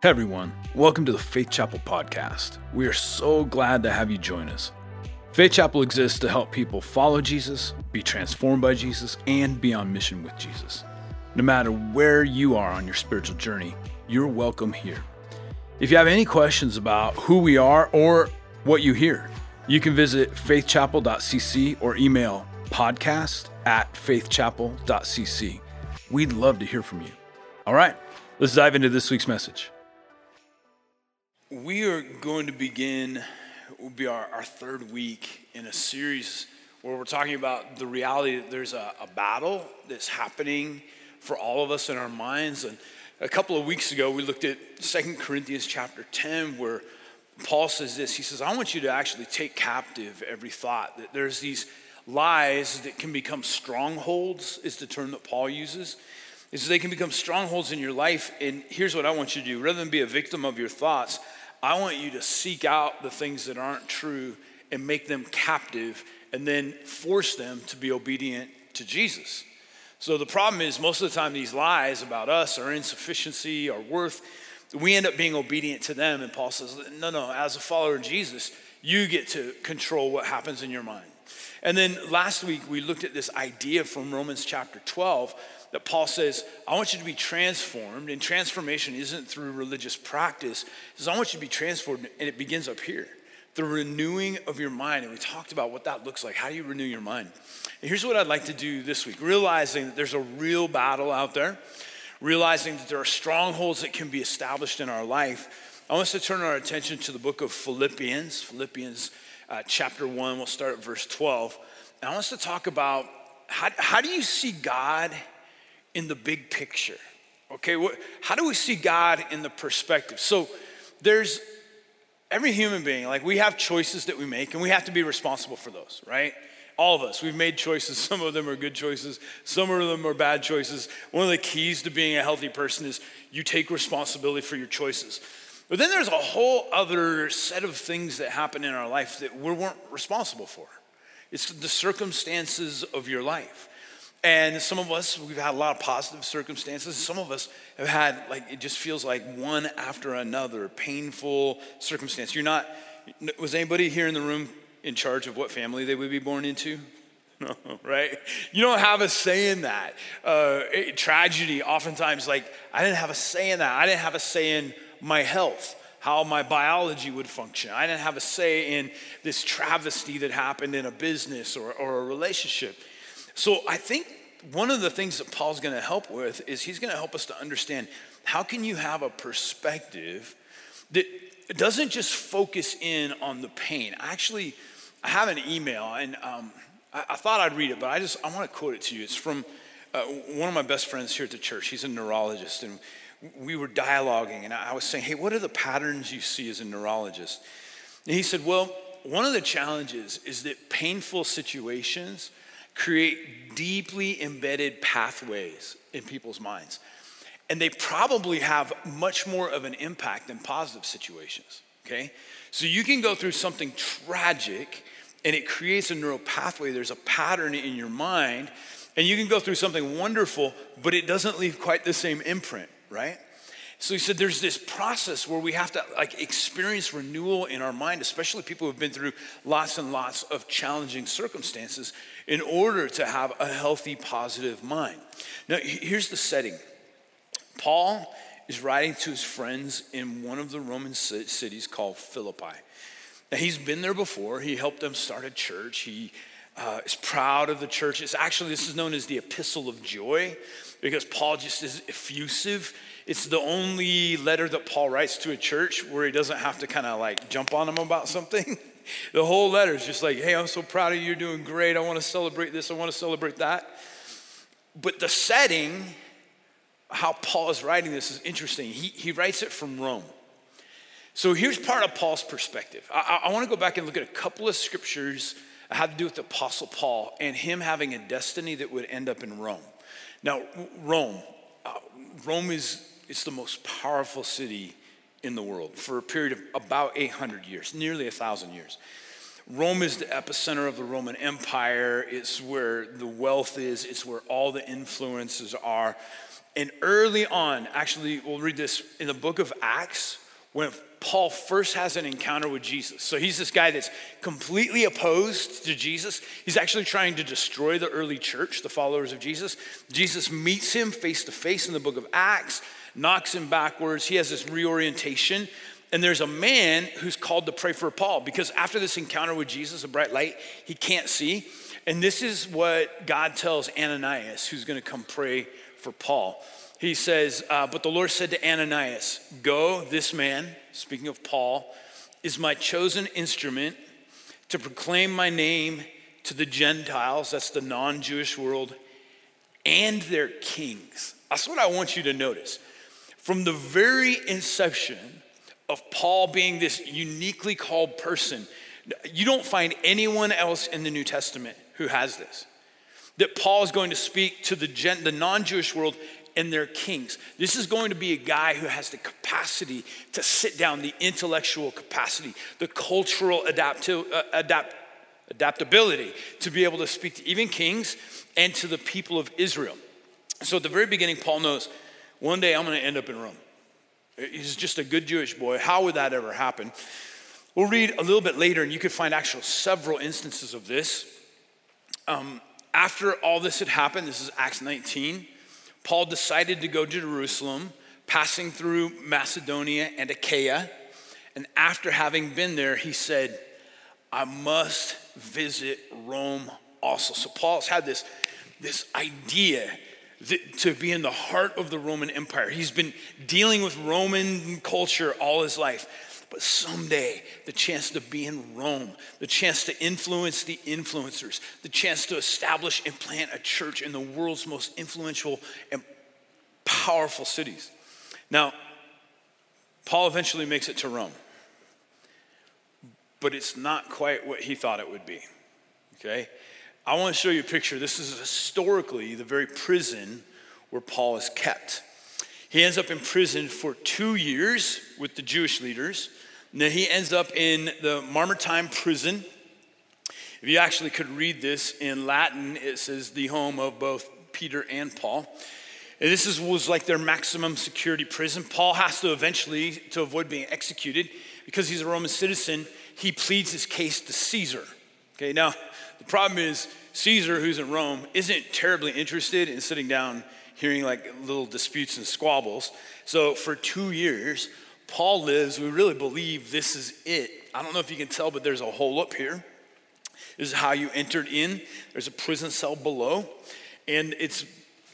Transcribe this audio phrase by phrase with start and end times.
[0.00, 2.58] Hey everyone, welcome to the Faith Chapel podcast.
[2.72, 4.70] We are so glad to have you join us.
[5.32, 9.92] Faith Chapel exists to help people follow Jesus, be transformed by Jesus, and be on
[9.92, 10.84] mission with Jesus.
[11.34, 13.74] No matter where you are on your spiritual journey,
[14.06, 15.02] you're welcome here.
[15.80, 18.30] If you have any questions about who we are or
[18.62, 19.28] what you hear,
[19.66, 25.60] you can visit faithchapel.cc or email podcast at faithchapel.cc.
[26.08, 27.10] We'd love to hear from you.
[27.66, 27.96] All right,
[28.38, 29.72] let's dive into this week's message.
[31.50, 33.22] We are going to begin,
[33.78, 36.46] will be our, our third week in a series
[36.82, 40.82] where we're talking about the reality that there's a, a battle that's happening
[41.20, 42.64] for all of us in our minds.
[42.64, 42.76] And
[43.22, 46.82] a couple of weeks ago, we looked at Second Corinthians chapter 10, where
[47.44, 51.14] Paul says this He says, I want you to actually take captive every thought, that
[51.14, 51.64] there's these
[52.06, 55.96] lies that can become strongholds, is the term that Paul uses.
[56.52, 58.32] Is they can become strongholds in your life.
[58.40, 60.70] And here's what I want you to do rather than be a victim of your
[60.70, 61.18] thoughts,
[61.62, 64.36] I want you to seek out the things that aren't true
[64.70, 69.44] and make them captive and then force them to be obedient to Jesus.
[69.98, 73.80] So the problem is, most of the time, these lies about us, our insufficiency, our
[73.80, 74.22] worth,
[74.72, 76.22] we end up being obedient to them.
[76.22, 80.26] And Paul says, no, no, as a follower of Jesus, you get to control what
[80.26, 81.06] happens in your mind.
[81.62, 85.34] And then last week, we looked at this idea from Romans chapter 12
[85.72, 88.10] that Paul says, I want you to be transformed.
[88.10, 90.62] And transformation isn't through religious practice.
[90.62, 92.08] He says, I want you to be transformed.
[92.18, 93.08] And it begins up here
[93.58, 95.04] the renewing of your mind.
[95.04, 96.36] And we talked about what that looks like.
[96.36, 97.30] How do you renew your mind?
[97.82, 101.10] And here's what I'd like to do this week realizing that there's a real battle
[101.10, 101.58] out there,
[102.20, 105.82] realizing that there are strongholds that can be established in our life.
[105.90, 109.10] I want us to turn our attention to the book of Philippians, Philippians
[109.48, 110.36] uh, chapter 1.
[110.36, 111.58] We'll start at verse 12.
[112.00, 113.06] And I want us to talk about
[113.48, 115.10] how, how do you see God
[115.94, 116.98] in the big picture?
[117.50, 120.20] Okay, what, how do we see God in the perspective?
[120.20, 120.48] So
[121.00, 121.40] there's
[122.30, 125.02] every human being, like we have choices that we make and we have to be
[125.02, 126.34] responsible for those, right?
[126.76, 127.98] All of us, we've made choices.
[128.08, 130.88] Some of them are good choices, some of them are bad choices.
[131.10, 133.00] One of the keys to being a healthy person is
[133.30, 135.20] you take responsibility for your choices.
[135.68, 139.38] But then there's a whole other set of things that happen in our life that
[139.38, 140.66] we weren't responsible for.
[141.30, 143.68] It's the circumstances of your life.
[144.24, 146.96] And some of us, we've had a lot of positive circumstances.
[146.96, 152.34] Some of us have had, like, it just feels like one after another painful circumstance.
[152.34, 152.66] You're not,
[153.38, 154.48] was anybody here in the room
[154.82, 156.78] in charge of what family they would be born into?
[157.40, 158.18] No, right?
[158.50, 159.94] You don't have a say in that.
[160.24, 160.62] Uh,
[160.96, 163.80] tragedy, oftentimes, like, I didn't have a say in that.
[163.80, 167.70] I didn't have a say in my health, how my biology would function.
[167.70, 168.90] I didn't have a say in
[169.22, 172.76] this travesty that happened in a business or, or a relationship.
[173.38, 174.12] So I think
[174.50, 177.14] one of the things that Paul's going to help with is he's going to help
[177.14, 177.86] us to understand
[178.24, 180.34] how can you have a perspective
[180.90, 181.06] that
[181.56, 183.94] doesn't just focus in on the pain.
[184.00, 184.56] Actually,
[185.04, 186.50] I have an email and um,
[186.92, 188.96] I, I, thought I'd read it, but I just I want to quote it to
[188.96, 189.04] you.
[189.04, 189.44] It's from
[189.94, 190.00] uh,
[190.34, 191.68] one of my best friends here at the church.
[191.68, 192.80] He's a neurologist, and
[193.38, 196.58] we were dialoguing, and I was saying, "Hey, what are the patterns you see as
[196.58, 197.40] a neurologist?"
[198.04, 198.74] And he said, "Well,
[199.04, 202.32] one of the challenges is that painful situations."
[202.78, 206.78] Create deeply embedded pathways in people's minds.
[207.50, 212.12] And they probably have much more of an impact than positive situations, okay?
[212.52, 214.84] So you can go through something tragic
[215.24, 216.70] and it creates a neural pathway.
[216.70, 218.50] There's a pattern in your mind.
[218.96, 222.68] And you can go through something wonderful, but it doesn't leave quite the same imprint,
[222.90, 223.18] right?
[223.80, 227.72] So he said there's this process where we have to like experience renewal in our
[227.72, 229.12] mind, especially people who've been through
[229.44, 231.92] lots and lots of challenging circumstances
[232.26, 234.98] in order to have a healthy, positive mind.
[235.48, 236.54] Now, here's the setting.
[237.58, 238.12] Paul
[238.48, 242.56] is writing to his friends in one of the Roman cities called Philippi.
[243.30, 244.40] Now, he's been there before.
[244.40, 245.80] He helped them start a church.
[245.80, 246.10] He
[246.56, 248.02] uh, is proud of the church.
[248.02, 250.36] It's actually, this is known as the Epistle of Joy
[250.80, 252.74] because Paul just is effusive
[253.08, 256.66] it's the only letter that Paul writes to a church where he doesn't have to
[256.66, 258.58] kind of like jump on them about something.
[259.14, 261.04] the whole letter is just like, hey, I'm so proud of you.
[261.04, 261.78] You're doing great.
[261.78, 262.70] I want to celebrate this.
[262.70, 263.66] I want to celebrate that.
[264.78, 265.86] But the setting,
[266.90, 268.68] how Paul is writing this is interesting.
[268.68, 270.04] He, he writes it from Rome.
[271.14, 272.86] So here's part of Paul's perspective.
[272.94, 275.34] I, I want to go back and look at a couple of scriptures
[275.70, 278.84] that have to do with the Apostle Paul and him having a destiny that would
[278.90, 279.62] end up in Rome.
[280.22, 280.42] Now,
[280.84, 281.22] Rome,
[281.64, 281.78] uh,
[282.26, 284.74] Rome is it's the most powerful city
[285.22, 288.78] in the world for a period of about 800 years, nearly a thousand years.
[289.50, 292.04] Rome is the epicenter of the Roman Empire.
[292.08, 295.96] It's where the wealth is, it's where all the influences are.
[296.54, 300.18] And early on, actually, we'll read this in the book of Acts,
[300.52, 300.70] when
[301.00, 303.02] Paul first has an encounter with Jesus.
[303.02, 303.90] So he's this guy that's
[304.20, 306.20] completely opposed to Jesus.
[306.44, 309.56] He's actually trying to destroy the early church, the followers of Jesus.
[309.92, 312.62] Jesus meets him face to face in the book of Acts,
[313.00, 314.06] knocks him backwards.
[314.06, 315.48] He has this reorientation.
[315.92, 319.48] And there's a man who's called to pray for Paul because after this encounter with
[319.48, 321.46] Jesus, a bright light, he can't see.
[321.86, 325.46] And this is what God tells Ananias, who's going to come pray
[325.78, 326.42] for Paul.
[326.78, 331.74] He says, uh, But the Lord said to Ananias, Go, this man, speaking of Paul,
[332.22, 333.76] is my chosen instrument
[334.50, 335.82] to proclaim my name
[336.24, 338.74] to the Gentiles, that's the non Jewish world,
[339.64, 341.14] and their kings.
[341.30, 342.58] That's what I want you to notice.
[343.28, 344.96] From the very inception
[345.68, 348.46] of Paul being this uniquely called person,
[349.12, 352.46] you don't find anyone else in the New Testament who has this.
[353.18, 355.94] That Paul is going to speak to the, gen- the non Jewish world
[356.38, 357.18] and their kings.
[357.38, 359.84] This is going to be a guy who has the capacity
[360.14, 364.74] to sit down, the intellectual capacity, the cultural adapti- uh, adapt-
[365.28, 367.98] adaptability to be able to speak to even kings
[368.38, 369.76] and to the people of Israel.
[370.40, 371.68] So at the very beginning, Paul knows
[372.20, 373.36] one day I'm going to end up in Rome.
[374.16, 375.58] He's just a good Jewish boy.
[375.58, 376.72] How would that ever happen?
[377.54, 381.06] We'll read a little bit later, and you could find actual several instances of this.
[382.08, 382.40] Um,
[382.74, 385.26] after all this had happened, this is Acts 19,
[385.84, 387.72] Paul decided to go to Jerusalem,
[388.06, 390.68] passing through Macedonia and Achaia.
[391.36, 393.38] And after having been there, he said,
[394.12, 396.50] I must visit Rome
[396.82, 397.14] also.
[397.14, 398.04] So Paul's had this,
[398.60, 399.70] this idea
[400.58, 402.50] to be in the heart of the Roman Empire.
[402.50, 402.92] He's been
[403.26, 405.86] dealing with Roman culture all his life.
[406.30, 411.70] But someday, the chance to be in Rome, the chance to influence the influencers, the
[411.70, 415.40] chance to establish and plant a church in the world's most influential
[415.72, 415.82] and
[416.66, 417.70] powerful cities.
[418.30, 418.52] Now,
[419.86, 421.12] Paul eventually makes it to Rome,
[423.20, 425.20] but it's not quite what he thought it would be.
[425.94, 426.28] Okay?
[426.88, 427.78] I want to show you a picture.
[427.78, 430.22] This is historically the very prison
[430.70, 431.82] where Paul is kept.
[432.48, 436.08] He ends up in prison for two years with the Jewish leaders.
[436.50, 439.22] And then he ends up in the Mamertine prison.
[440.40, 444.64] If you actually could read this in Latin, it says the home of both Peter
[444.70, 445.26] and Paul.
[446.00, 448.44] And this is, was like their maximum security prison.
[448.44, 451.10] Paul has to eventually, to avoid being executed,
[451.44, 454.64] because he's a Roman citizen, he pleads his case to Caesar.
[455.16, 455.52] Okay, now
[456.08, 460.24] problem is Caesar, who's in Rome, isn't terribly interested in sitting down
[460.54, 462.72] hearing like little disputes and squabbles.
[463.04, 464.48] So for two years,
[464.88, 467.30] Paul lives, we really believe this is it.
[467.54, 469.44] I don't know if you can tell, but there's a hole up here.
[470.36, 471.60] This is how you entered in.
[471.92, 473.28] There's a prison cell below,
[473.86, 474.44] and it's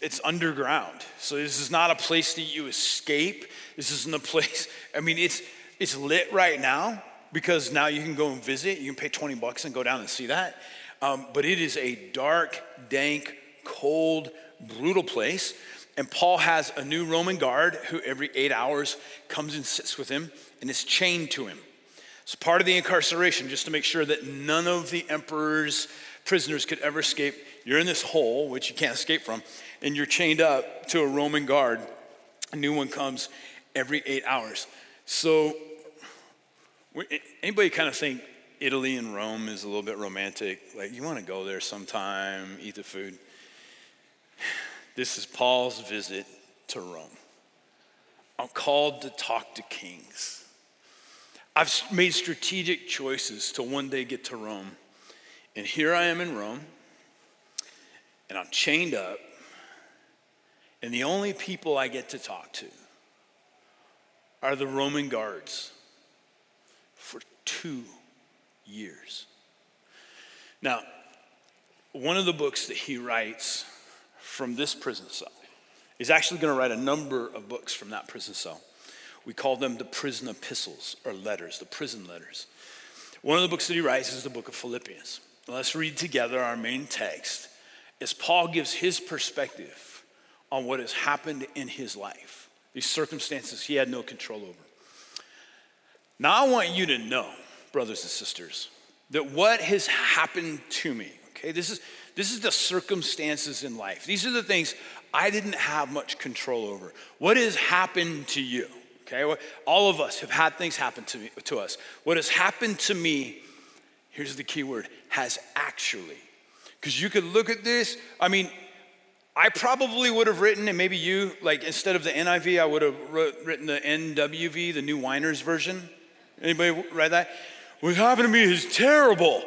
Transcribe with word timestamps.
it's 0.00 0.20
underground. 0.22 1.00
So 1.18 1.36
this 1.36 1.60
is 1.60 1.70
not 1.70 1.90
a 1.90 1.94
place 1.94 2.34
that 2.34 2.42
you 2.42 2.66
escape. 2.66 3.46
This 3.76 3.90
isn't 3.90 4.14
a 4.14 4.18
place. 4.18 4.68
I 4.96 5.00
mean, 5.00 5.18
it's 5.18 5.42
it's 5.78 5.96
lit 5.96 6.32
right 6.32 6.60
now 6.60 7.02
because 7.32 7.72
now 7.72 7.86
you 7.86 8.02
can 8.02 8.14
go 8.14 8.30
and 8.30 8.42
visit. 8.42 8.78
You 8.78 8.92
can 8.92 8.96
pay 8.96 9.08
20 9.08 9.34
bucks 9.34 9.64
and 9.64 9.74
go 9.74 9.82
down 9.82 10.00
and 10.00 10.08
see 10.08 10.26
that. 10.26 10.56
Um, 11.04 11.26
but 11.34 11.44
it 11.44 11.60
is 11.60 11.76
a 11.76 11.96
dark, 12.14 12.62
dank, 12.88 13.36
cold, 13.62 14.30
brutal 14.78 15.02
place. 15.02 15.52
And 15.98 16.10
Paul 16.10 16.38
has 16.38 16.72
a 16.78 16.84
new 16.84 17.04
Roman 17.04 17.36
guard 17.36 17.74
who 17.90 18.00
every 18.00 18.30
eight 18.34 18.50
hours 18.50 18.96
comes 19.28 19.54
and 19.54 19.66
sits 19.66 19.98
with 19.98 20.08
him 20.08 20.32
and 20.62 20.70
is 20.70 20.82
chained 20.82 21.30
to 21.32 21.46
him. 21.46 21.58
It's 22.22 22.34
part 22.34 22.62
of 22.62 22.66
the 22.66 22.78
incarceration, 22.78 23.50
just 23.50 23.66
to 23.66 23.70
make 23.70 23.84
sure 23.84 24.02
that 24.06 24.26
none 24.26 24.66
of 24.66 24.90
the 24.90 25.04
emperor's 25.10 25.88
prisoners 26.24 26.64
could 26.64 26.78
ever 26.78 27.00
escape, 27.00 27.34
you're 27.66 27.78
in 27.78 27.86
this 27.86 28.00
hole, 28.00 28.48
which 28.48 28.70
you 28.70 28.74
can't 28.74 28.94
escape 28.94 29.20
from, 29.20 29.42
and 29.82 29.94
you're 29.94 30.06
chained 30.06 30.40
up 30.40 30.86
to 30.86 31.02
a 31.02 31.06
Roman 31.06 31.44
guard. 31.44 31.80
A 32.54 32.56
new 32.56 32.72
one 32.72 32.88
comes 32.88 33.28
every 33.74 34.02
eight 34.06 34.24
hours. 34.26 34.66
So, 35.04 35.52
anybody 37.42 37.68
kind 37.68 37.90
of 37.90 37.94
think 37.94 38.22
Italy 38.60 38.96
and 38.96 39.14
Rome 39.14 39.48
is 39.48 39.64
a 39.64 39.66
little 39.66 39.82
bit 39.82 39.98
romantic. 39.98 40.60
Like, 40.76 40.92
you 40.92 41.02
want 41.02 41.18
to 41.18 41.24
go 41.24 41.44
there 41.44 41.60
sometime, 41.60 42.58
eat 42.60 42.76
the 42.76 42.82
food. 42.82 43.18
This 44.96 45.18
is 45.18 45.26
Paul's 45.26 45.80
visit 45.88 46.26
to 46.68 46.80
Rome. 46.80 47.08
I'm 48.38 48.48
called 48.48 49.02
to 49.02 49.10
talk 49.10 49.54
to 49.56 49.62
kings. 49.62 50.44
I've 51.56 51.72
made 51.92 52.12
strategic 52.14 52.88
choices 52.88 53.52
to 53.52 53.62
one 53.62 53.88
day 53.88 54.04
get 54.04 54.24
to 54.24 54.36
Rome. 54.36 54.72
And 55.56 55.66
here 55.66 55.94
I 55.94 56.04
am 56.04 56.20
in 56.20 56.36
Rome, 56.36 56.60
and 58.28 58.36
I'm 58.36 58.48
chained 58.50 58.94
up, 58.94 59.18
and 60.82 60.92
the 60.92 61.04
only 61.04 61.32
people 61.32 61.78
I 61.78 61.86
get 61.86 62.08
to 62.10 62.18
talk 62.18 62.52
to 62.54 62.66
are 64.42 64.56
the 64.56 64.66
Roman 64.66 65.08
guards 65.08 65.70
for 66.96 67.20
two 67.44 67.84
years. 68.66 69.26
Now, 70.62 70.80
one 71.92 72.16
of 72.16 72.26
the 72.26 72.32
books 72.32 72.66
that 72.68 72.76
he 72.76 72.98
writes 72.98 73.64
from 74.18 74.56
this 74.56 74.74
prison 74.74 75.06
cell 75.08 75.30
is 75.98 76.10
actually 76.10 76.40
going 76.40 76.52
to 76.52 76.58
write 76.58 76.72
a 76.72 76.76
number 76.76 77.28
of 77.28 77.48
books 77.48 77.72
from 77.72 77.90
that 77.90 78.08
prison 78.08 78.34
cell. 78.34 78.60
We 79.24 79.32
call 79.32 79.56
them 79.56 79.76
the 79.76 79.84
prison 79.84 80.28
epistles 80.28 80.96
or 81.04 81.12
letters, 81.12 81.58
the 81.58 81.66
prison 81.66 82.06
letters. 82.06 82.46
One 83.22 83.36
of 83.36 83.42
the 83.42 83.48
books 83.48 83.68
that 83.68 83.74
he 83.74 83.80
writes 83.80 84.12
is 84.12 84.22
the 84.22 84.30
book 84.30 84.48
of 84.48 84.54
Philippians. 84.54 85.20
Let's 85.46 85.74
read 85.74 85.96
together 85.96 86.40
our 86.40 86.56
main 86.56 86.86
text 86.86 87.48
as 88.00 88.12
Paul 88.12 88.48
gives 88.48 88.72
his 88.72 89.00
perspective 89.00 90.04
on 90.50 90.64
what 90.64 90.80
has 90.80 90.92
happened 90.92 91.46
in 91.54 91.68
his 91.68 91.96
life, 91.96 92.48
these 92.72 92.86
circumstances 92.86 93.62
he 93.62 93.76
had 93.76 93.88
no 93.88 94.02
control 94.02 94.42
over. 94.42 94.52
Now, 96.18 96.44
I 96.44 96.48
want 96.48 96.70
you 96.70 96.86
to 96.86 96.98
know 96.98 97.28
brothers 97.74 98.02
and 98.02 98.10
sisters, 98.10 98.70
that 99.10 99.32
what 99.32 99.60
has 99.60 99.88
happened 99.88 100.60
to 100.70 100.94
me, 100.94 101.12
okay, 101.30 101.50
this 101.52 101.68
is, 101.68 101.80
this 102.14 102.30
is 102.30 102.40
the 102.40 102.52
circumstances 102.52 103.64
in 103.64 103.76
life. 103.76 104.06
These 104.06 104.24
are 104.24 104.30
the 104.30 104.44
things 104.44 104.74
I 105.12 105.28
didn't 105.28 105.56
have 105.56 105.92
much 105.92 106.18
control 106.18 106.66
over. 106.66 106.92
What 107.18 107.36
has 107.36 107.56
happened 107.56 108.28
to 108.28 108.40
you? 108.40 108.68
Okay, 109.02 109.38
all 109.66 109.90
of 109.90 110.00
us 110.00 110.20
have 110.20 110.30
had 110.30 110.56
things 110.56 110.76
happen 110.76 111.04
to, 111.04 111.18
me, 111.18 111.30
to 111.44 111.58
us. 111.58 111.76
What 112.04 112.16
has 112.16 112.28
happened 112.28 112.78
to 112.80 112.94
me, 112.94 113.38
here's 114.10 114.36
the 114.36 114.44
key 114.44 114.62
word, 114.62 114.88
has 115.08 115.38
actually. 115.56 116.16
Because 116.80 117.02
you 117.02 117.10
could 117.10 117.24
look 117.24 117.50
at 117.50 117.64
this, 117.64 117.98
I 118.20 118.28
mean, 118.28 118.48
I 119.36 119.48
probably 119.48 120.12
would 120.12 120.28
have 120.28 120.40
written, 120.40 120.68
and 120.68 120.78
maybe 120.78 120.96
you, 120.96 121.32
like 121.42 121.64
instead 121.64 121.96
of 121.96 122.04
the 122.04 122.10
NIV, 122.10 122.60
I 122.60 122.64
would 122.64 122.82
have 122.82 122.94
wrote, 123.10 123.34
written 123.44 123.66
the 123.66 123.80
NWV, 123.80 124.74
the 124.74 124.82
New 124.82 124.96
Whiners 124.96 125.40
version. 125.40 125.88
Anybody 126.40 126.84
read 126.92 127.10
that? 127.10 127.30
What 127.84 127.96
happened 127.96 128.28
to 128.28 128.32
me 128.32 128.40
is 128.40 128.64
terrible. 128.74 129.44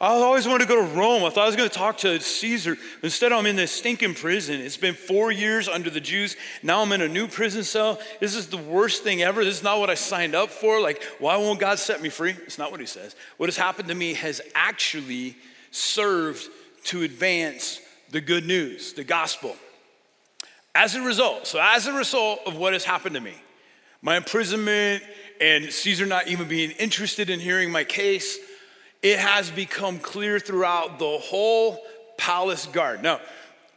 I 0.00 0.08
always 0.08 0.44
wanted 0.44 0.64
to 0.64 0.68
go 0.68 0.84
to 0.84 0.92
Rome. 0.98 1.22
I 1.22 1.30
thought 1.30 1.44
I 1.44 1.46
was 1.46 1.54
going 1.54 1.68
to 1.68 1.78
talk 1.78 1.98
to 1.98 2.18
Caesar. 2.18 2.76
Instead, 3.04 3.30
I'm 3.30 3.46
in 3.46 3.54
this 3.54 3.70
stinking 3.70 4.14
prison. 4.14 4.60
It's 4.60 4.76
been 4.76 4.96
four 4.96 5.30
years 5.30 5.68
under 5.68 5.88
the 5.88 6.00
Jews. 6.00 6.34
Now 6.64 6.82
I'm 6.82 6.90
in 6.90 7.00
a 7.00 7.06
new 7.06 7.28
prison 7.28 7.62
cell. 7.62 8.00
This 8.18 8.34
is 8.34 8.48
the 8.48 8.56
worst 8.56 9.04
thing 9.04 9.22
ever. 9.22 9.44
This 9.44 9.58
is 9.58 9.62
not 9.62 9.78
what 9.78 9.88
I 9.88 9.94
signed 9.94 10.34
up 10.34 10.50
for. 10.50 10.80
Like, 10.80 11.00
why 11.20 11.36
won't 11.36 11.60
God 11.60 11.78
set 11.78 12.02
me 12.02 12.08
free? 12.08 12.34
It's 12.44 12.58
not 12.58 12.72
what 12.72 12.80
he 12.80 12.86
says. 12.86 13.14
What 13.36 13.48
has 13.48 13.56
happened 13.56 13.86
to 13.86 13.94
me 13.94 14.14
has 14.14 14.40
actually 14.56 15.36
served 15.70 16.48
to 16.86 17.02
advance 17.02 17.80
the 18.10 18.20
good 18.20 18.48
news, 18.48 18.94
the 18.94 19.04
gospel. 19.04 19.54
As 20.74 20.96
a 20.96 21.02
result, 21.02 21.46
so 21.46 21.60
as 21.62 21.86
a 21.86 21.92
result 21.92 22.40
of 22.46 22.56
what 22.56 22.72
has 22.72 22.82
happened 22.82 23.14
to 23.14 23.20
me, 23.20 23.36
my 24.02 24.16
imprisonment 24.16 25.04
and 25.40 25.72
Caesar 25.72 26.06
not 26.06 26.28
even 26.28 26.48
being 26.48 26.70
interested 26.72 27.30
in 27.30 27.40
hearing 27.40 27.70
my 27.70 27.84
case, 27.84 28.38
it 29.02 29.18
has 29.18 29.50
become 29.50 29.98
clear 29.98 30.38
throughout 30.38 30.98
the 30.98 31.18
whole 31.18 31.80
palace 32.16 32.66
guard. 32.66 33.02
Now, 33.02 33.20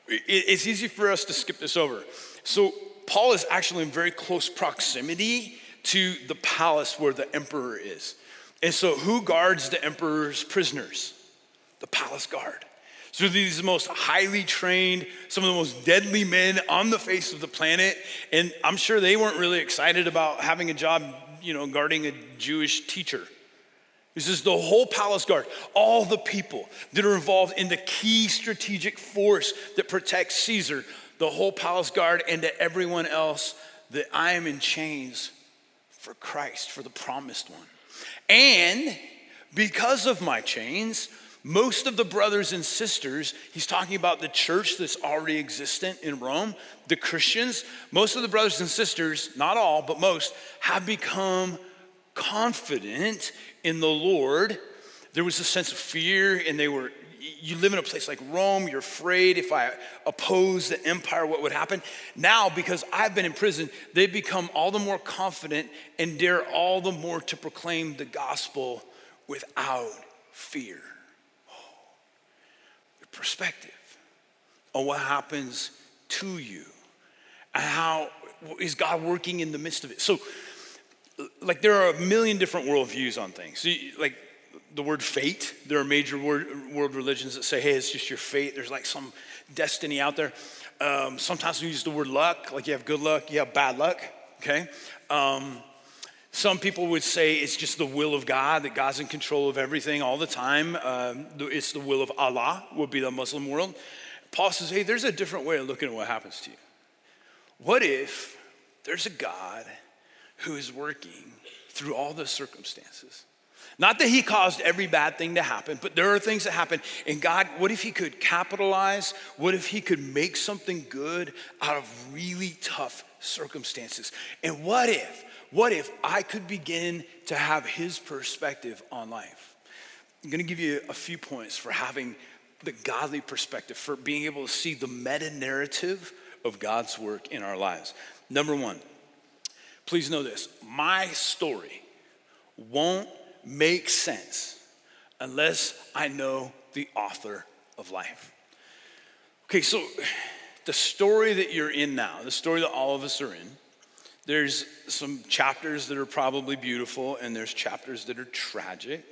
it's 0.07 0.65
easy 0.65 0.87
for 0.87 1.11
us 1.11 1.25
to 1.25 1.33
skip 1.33 1.59
this 1.59 1.77
over. 1.77 2.03
So, 2.43 2.73
Paul 3.05 3.33
is 3.33 3.45
actually 3.49 3.83
in 3.83 3.89
very 3.89 4.11
close 4.11 4.49
proximity 4.49 5.59
to 5.83 6.15
the 6.27 6.35
palace 6.35 6.99
where 6.99 7.13
the 7.13 7.33
emperor 7.35 7.77
is. 7.77 8.15
And 8.61 8.73
so, 8.73 8.95
who 8.95 9.21
guards 9.21 9.69
the 9.69 9.83
emperor's 9.83 10.43
prisoners? 10.43 11.13
The 11.79 11.87
palace 11.87 12.27
guard. 12.27 12.65
So, 13.11 13.27
these 13.27 13.57
are 13.57 13.61
the 13.61 13.65
most 13.65 13.87
highly 13.87 14.43
trained, 14.43 15.07
some 15.27 15.43
of 15.43 15.49
the 15.49 15.55
most 15.55 15.85
deadly 15.85 16.23
men 16.23 16.59
on 16.69 16.89
the 16.89 16.99
face 16.99 17.33
of 17.33 17.41
the 17.41 17.47
planet. 17.47 17.97
And 18.31 18.53
I'm 18.63 18.77
sure 18.77 18.99
they 18.99 19.15
weren't 19.15 19.37
really 19.37 19.59
excited 19.59 20.07
about 20.07 20.41
having 20.41 20.69
a 20.69 20.73
job, 20.73 21.03
you 21.41 21.53
know, 21.53 21.67
guarding 21.67 22.05
a 22.05 22.13
Jewish 22.37 22.87
teacher. 22.87 23.21
This 24.15 24.27
is 24.27 24.41
the 24.41 24.57
whole 24.57 24.85
palace 24.85 25.25
guard, 25.25 25.45
all 25.73 26.03
the 26.03 26.17
people 26.17 26.67
that 26.93 27.05
are 27.05 27.15
involved 27.15 27.53
in 27.57 27.69
the 27.69 27.77
key 27.77 28.27
strategic 28.27 28.97
force 28.99 29.53
that 29.75 29.87
protects 29.87 30.35
Caesar, 30.35 30.83
the 31.19 31.29
whole 31.29 31.51
palace 31.51 31.89
guard, 31.89 32.23
and 32.27 32.41
to 32.41 32.61
everyone 32.61 33.05
else 33.05 33.55
that 33.91 34.07
I 34.13 34.33
am 34.33 34.45
in 34.47 34.59
chains 34.59 35.31
for 35.89 36.13
Christ, 36.15 36.71
for 36.71 36.81
the 36.81 36.89
promised 36.89 37.49
one. 37.49 37.59
And 38.27 38.97
because 39.53 40.05
of 40.05 40.21
my 40.21 40.41
chains, 40.41 41.09
most 41.43 41.87
of 41.87 41.95
the 41.95 42.03
brothers 42.03 42.51
and 42.51 42.65
sisters, 42.65 43.33
he's 43.53 43.65
talking 43.65 43.95
about 43.95 44.19
the 44.19 44.27
church 44.27 44.77
that's 44.77 44.97
already 45.01 45.39
existent 45.39 45.99
in 46.01 46.19
Rome, 46.19 46.53
the 46.87 46.97
Christians, 46.97 47.63
most 47.91 48.15
of 48.17 48.21
the 48.21 48.27
brothers 48.27 48.59
and 48.59 48.69
sisters, 48.69 49.29
not 49.37 49.55
all, 49.55 49.81
but 49.81 49.99
most, 49.99 50.33
have 50.59 50.85
become 50.85 51.57
confident 52.13 53.31
in 53.63 53.79
the 53.79 53.87
Lord. 53.87 54.59
There 55.13 55.23
was 55.23 55.39
a 55.39 55.45
sense 55.45 55.71
of 55.71 55.77
fear, 55.77 56.41
and 56.45 56.59
they 56.59 56.67
were, 56.67 56.91
you 57.39 57.55
live 57.55 57.71
in 57.71 57.79
a 57.79 57.83
place 57.83 58.09
like 58.09 58.19
Rome, 58.29 58.67
you're 58.67 58.79
afraid 58.79 59.37
if 59.37 59.53
I 59.53 59.71
oppose 60.05 60.67
the 60.67 60.85
empire, 60.85 61.25
what 61.25 61.41
would 61.41 61.53
happen? 61.53 61.81
Now, 62.17 62.49
because 62.49 62.83
I've 62.91 63.15
been 63.15 63.25
in 63.25 63.33
prison, 63.33 63.69
they've 63.93 64.11
become 64.11 64.49
all 64.53 64.71
the 64.71 64.79
more 64.79 64.99
confident 64.99 65.69
and 65.97 66.19
dare 66.19 66.45
all 66.47 66.81
the 66.81 66.91
more 66.91 67.21
to 67.21 67.37
proclaim 67.37 67.95
the 67.95 68.05
gospel 68.05 68.83
without 69.27 69.89
fear. 70.33 70.81
Perspective 73.19 73.97
on 74.71 74.85
what 74.85 74.99
happens 75.01 75.71
to 76.07 76.37
you 76.37 76.63
and 77.53 77.61
how 77.61 78.07
is 78.61 78.75
God 78.75 79.03
working 79.03 79.41
in 79.41 79.51
the 79.51 79.57
midst 79.57 79.83
of 79.83 79.91
it. 79.91 79.99
So, 79.99 80.19
like 81.41 81.61
there 81.61 81.73
are 81.73 81.89
a 81.89 81.99
million 81.99 82.37
different 82.37 82.65
worldviews 82.65 83.21
on 83.21 83.31
things. 83.31 83.59
So 83.59 83.69
like 83.99 84.15
the 84.73 84.83
word 84.83 85.03
fate, 85.03 85.53
there 85.67 85.79
are 85.79 85.83
major 85.83 86.17
world 86.17 86.95
religions 86.95 87.35
that 87.35 87.43
say, 87.43 87.59
hey, 87.59 87.71
it's 87.71 87.91
just 87.91 88.09
your 88.09 88.15
fate. 88.15 88.55
There's 88.55 88.71
like 88.71 88.85
some 88.85 89.11
destiny 89.53 89.99
out 89.99 90.15
there. 90.15 90.31
Um, 90.79 91.19
sometimes 91.19 91.61
we 91.61 91.67
use 91.67 91.83
the 91.83 91.91
word 91.91 92.07
luck, 92.07 92.53
like 92.53 92.67
you 92.67 92.73
have 92.73 92.85
good 92.85 93.01
luck, 93.01 93.33
you 93.33 93.39
have 93.39 93.53
bad 93.53 93.77
luck, 93.77 94.01
okay? 94.37 94.69
Um, 95.09 95.57
some 96.39 96.57
people 96.57 96.87
would 96.87 97.03
say 97.03 97.35
it's 97.35 97.57
just 97.57 97.77
the 97.77 97.85
will 97.85 98.15
of 98.15 98.25
God, 98.25 98.63
that 98.63 98.73
God's 98.73 98.99
in 98.99 99.07
control 99.07 99.49
of 99.49 99.57
everything 99.57 100.01
all 100.01 100.17
the 100.17 100.27
time. 100.27 100.75
Um, 100.77 101.25
it's 101.39 101.73
the 101.73 101.79
will 101.79 102.01
of 102.01 102.11
Allah, 102.17 102.63
would 102.75 102.89
be 102.89 102.99
the 102.99 103.11
Muslim 103.11 103.49
world. 103.49 103.75
Paul 104.31 104.51
says, 104.51 104.69
hey, 104.69 104.83
there's 104.83 105.03
a 105.03 105.11
different 105.11 105.45
way 105.45 105.57
of 105.57 105.67
looking 105.67 105.89
at 105.89 105.95
what 105.95 106.07
happens 106.07 106.41
to 106.41 106.51
you. 106.51 106.57
What 107.57 107.83
if 107.83 108.37
there's 108.83 109.05
a 109.05 109.11
God 109.11 109.65
who 110.37 110.55
is 110.55 110.71
working 110.71 111.33
through 111.69 111.95
all 111.95 112.13
the 112.13 112.25
circumstances. 112.25 113.23
Not 113.77 113.99
that 113.99 114.09
he 114.09 114.21
caused 114.21 114.59
every 114.61 114.87
bad 114.87 115.17
thing 115.17 115.35
to 115.35 115.41
happen, 115.41 115.79
but 115.81 115.95
there 115.95 116.13
are 116.13 116.19
things 116.19 116.43
that 116.43 116.51
happen. 116.51 116.81
And 117.07 117.21
God, 117.21 117.47
what 117.57 117.71
if 117.71 117.81
he 117.81 117.91
could 117.91 118.19
capitalize? 118.19 119.13
What 119.37 119.53
if 119.53 119.67
he 119.67 119.79
could 119.79 119.99
make 119.99 120.35
something 120.35 120.85
good 120.89 121.33
out 121.61 121.77
of 121.77 122.13
really 122.13 122.57
tough 122.61 123.05
circumstances? 123.19 124.11
And 124.43 124.63
what 124.63 124.89
if, 124.89 125.23
what 125.51 125.71
if 125.71 125.91
I 126.03 126.21
could 126.21 126.47
begin 126.47 127.03
to 127.27 127.35
have 127.35 127.65
his 127.65 127.99
perspective 127.99 128.81
on 128.91 129.09
life? 129.09 129.55
I'm 130.23 130.29
gonna 130.29 130.43
give 130.43 130.59
you 130.59 130.81
a 130.89 130.93
few 130.93 131.17
points 131.17 131.57
for 131.57 131.71
having 131.71 132.15
the 132.63 132.71
godly 132.71 133.21
perspective, 133.21 133.77
for 133.77 133.95
being 133.95 134.25
able 134.25 134.45
to 134.45 134.51
see 134.51 134.73
the 134.73 134.87
meta 134.87 135.31
narrative 135.31 136.11
of 136.43 136.59
God's 136.59 136.99
work 136.99 137.29
in 137.29 137.41
our 137.41 137.55
lives. 137.55 137.93
Number 138.29 138.55
one, 138.55 138.79
Please 139.89 140.11
know 140.11 140.21
this 140.21 140.49
my 140.63 141.07
story 141.07 141.81
won't 142.55 143.09
make 143.43 143.89
sense 143.89 144.59
unless 145.19 145.73
I 145.95 146.09
know 146.09 146.51
the 146.73 146.87
author 146.95 147.43
of 147.75 147.89
life. 147.89 148.31
Okay, 149.45 149.61
so 149.61 149.83
the 150.65 150.73
story 150.73 151.33
that 151.33 151.55
you're 151.55 151.71
in 151.71 151.95
now, 151.95 152.21
the 152.23 152.29
story 152.29 152.61
that 152.61 152.69
all 152.69 152.93
of 152.93 153.03
us 153.03 153.19
are 153.19 153.33
in, 153.33 153.49
there's 154.29 154.67
some 154.87 155.23
chapters 155.27 155.87
that 155.87 155.97
are 155.97 156.05
probably 156.05 156.55
beautiful 156.55 157.15
and 157.15 157.35
there's 157.35 157.51
chapters 157.51 158.05
that 158.05 158.19
are 158.19 158.25
tragic. 158.25 159.03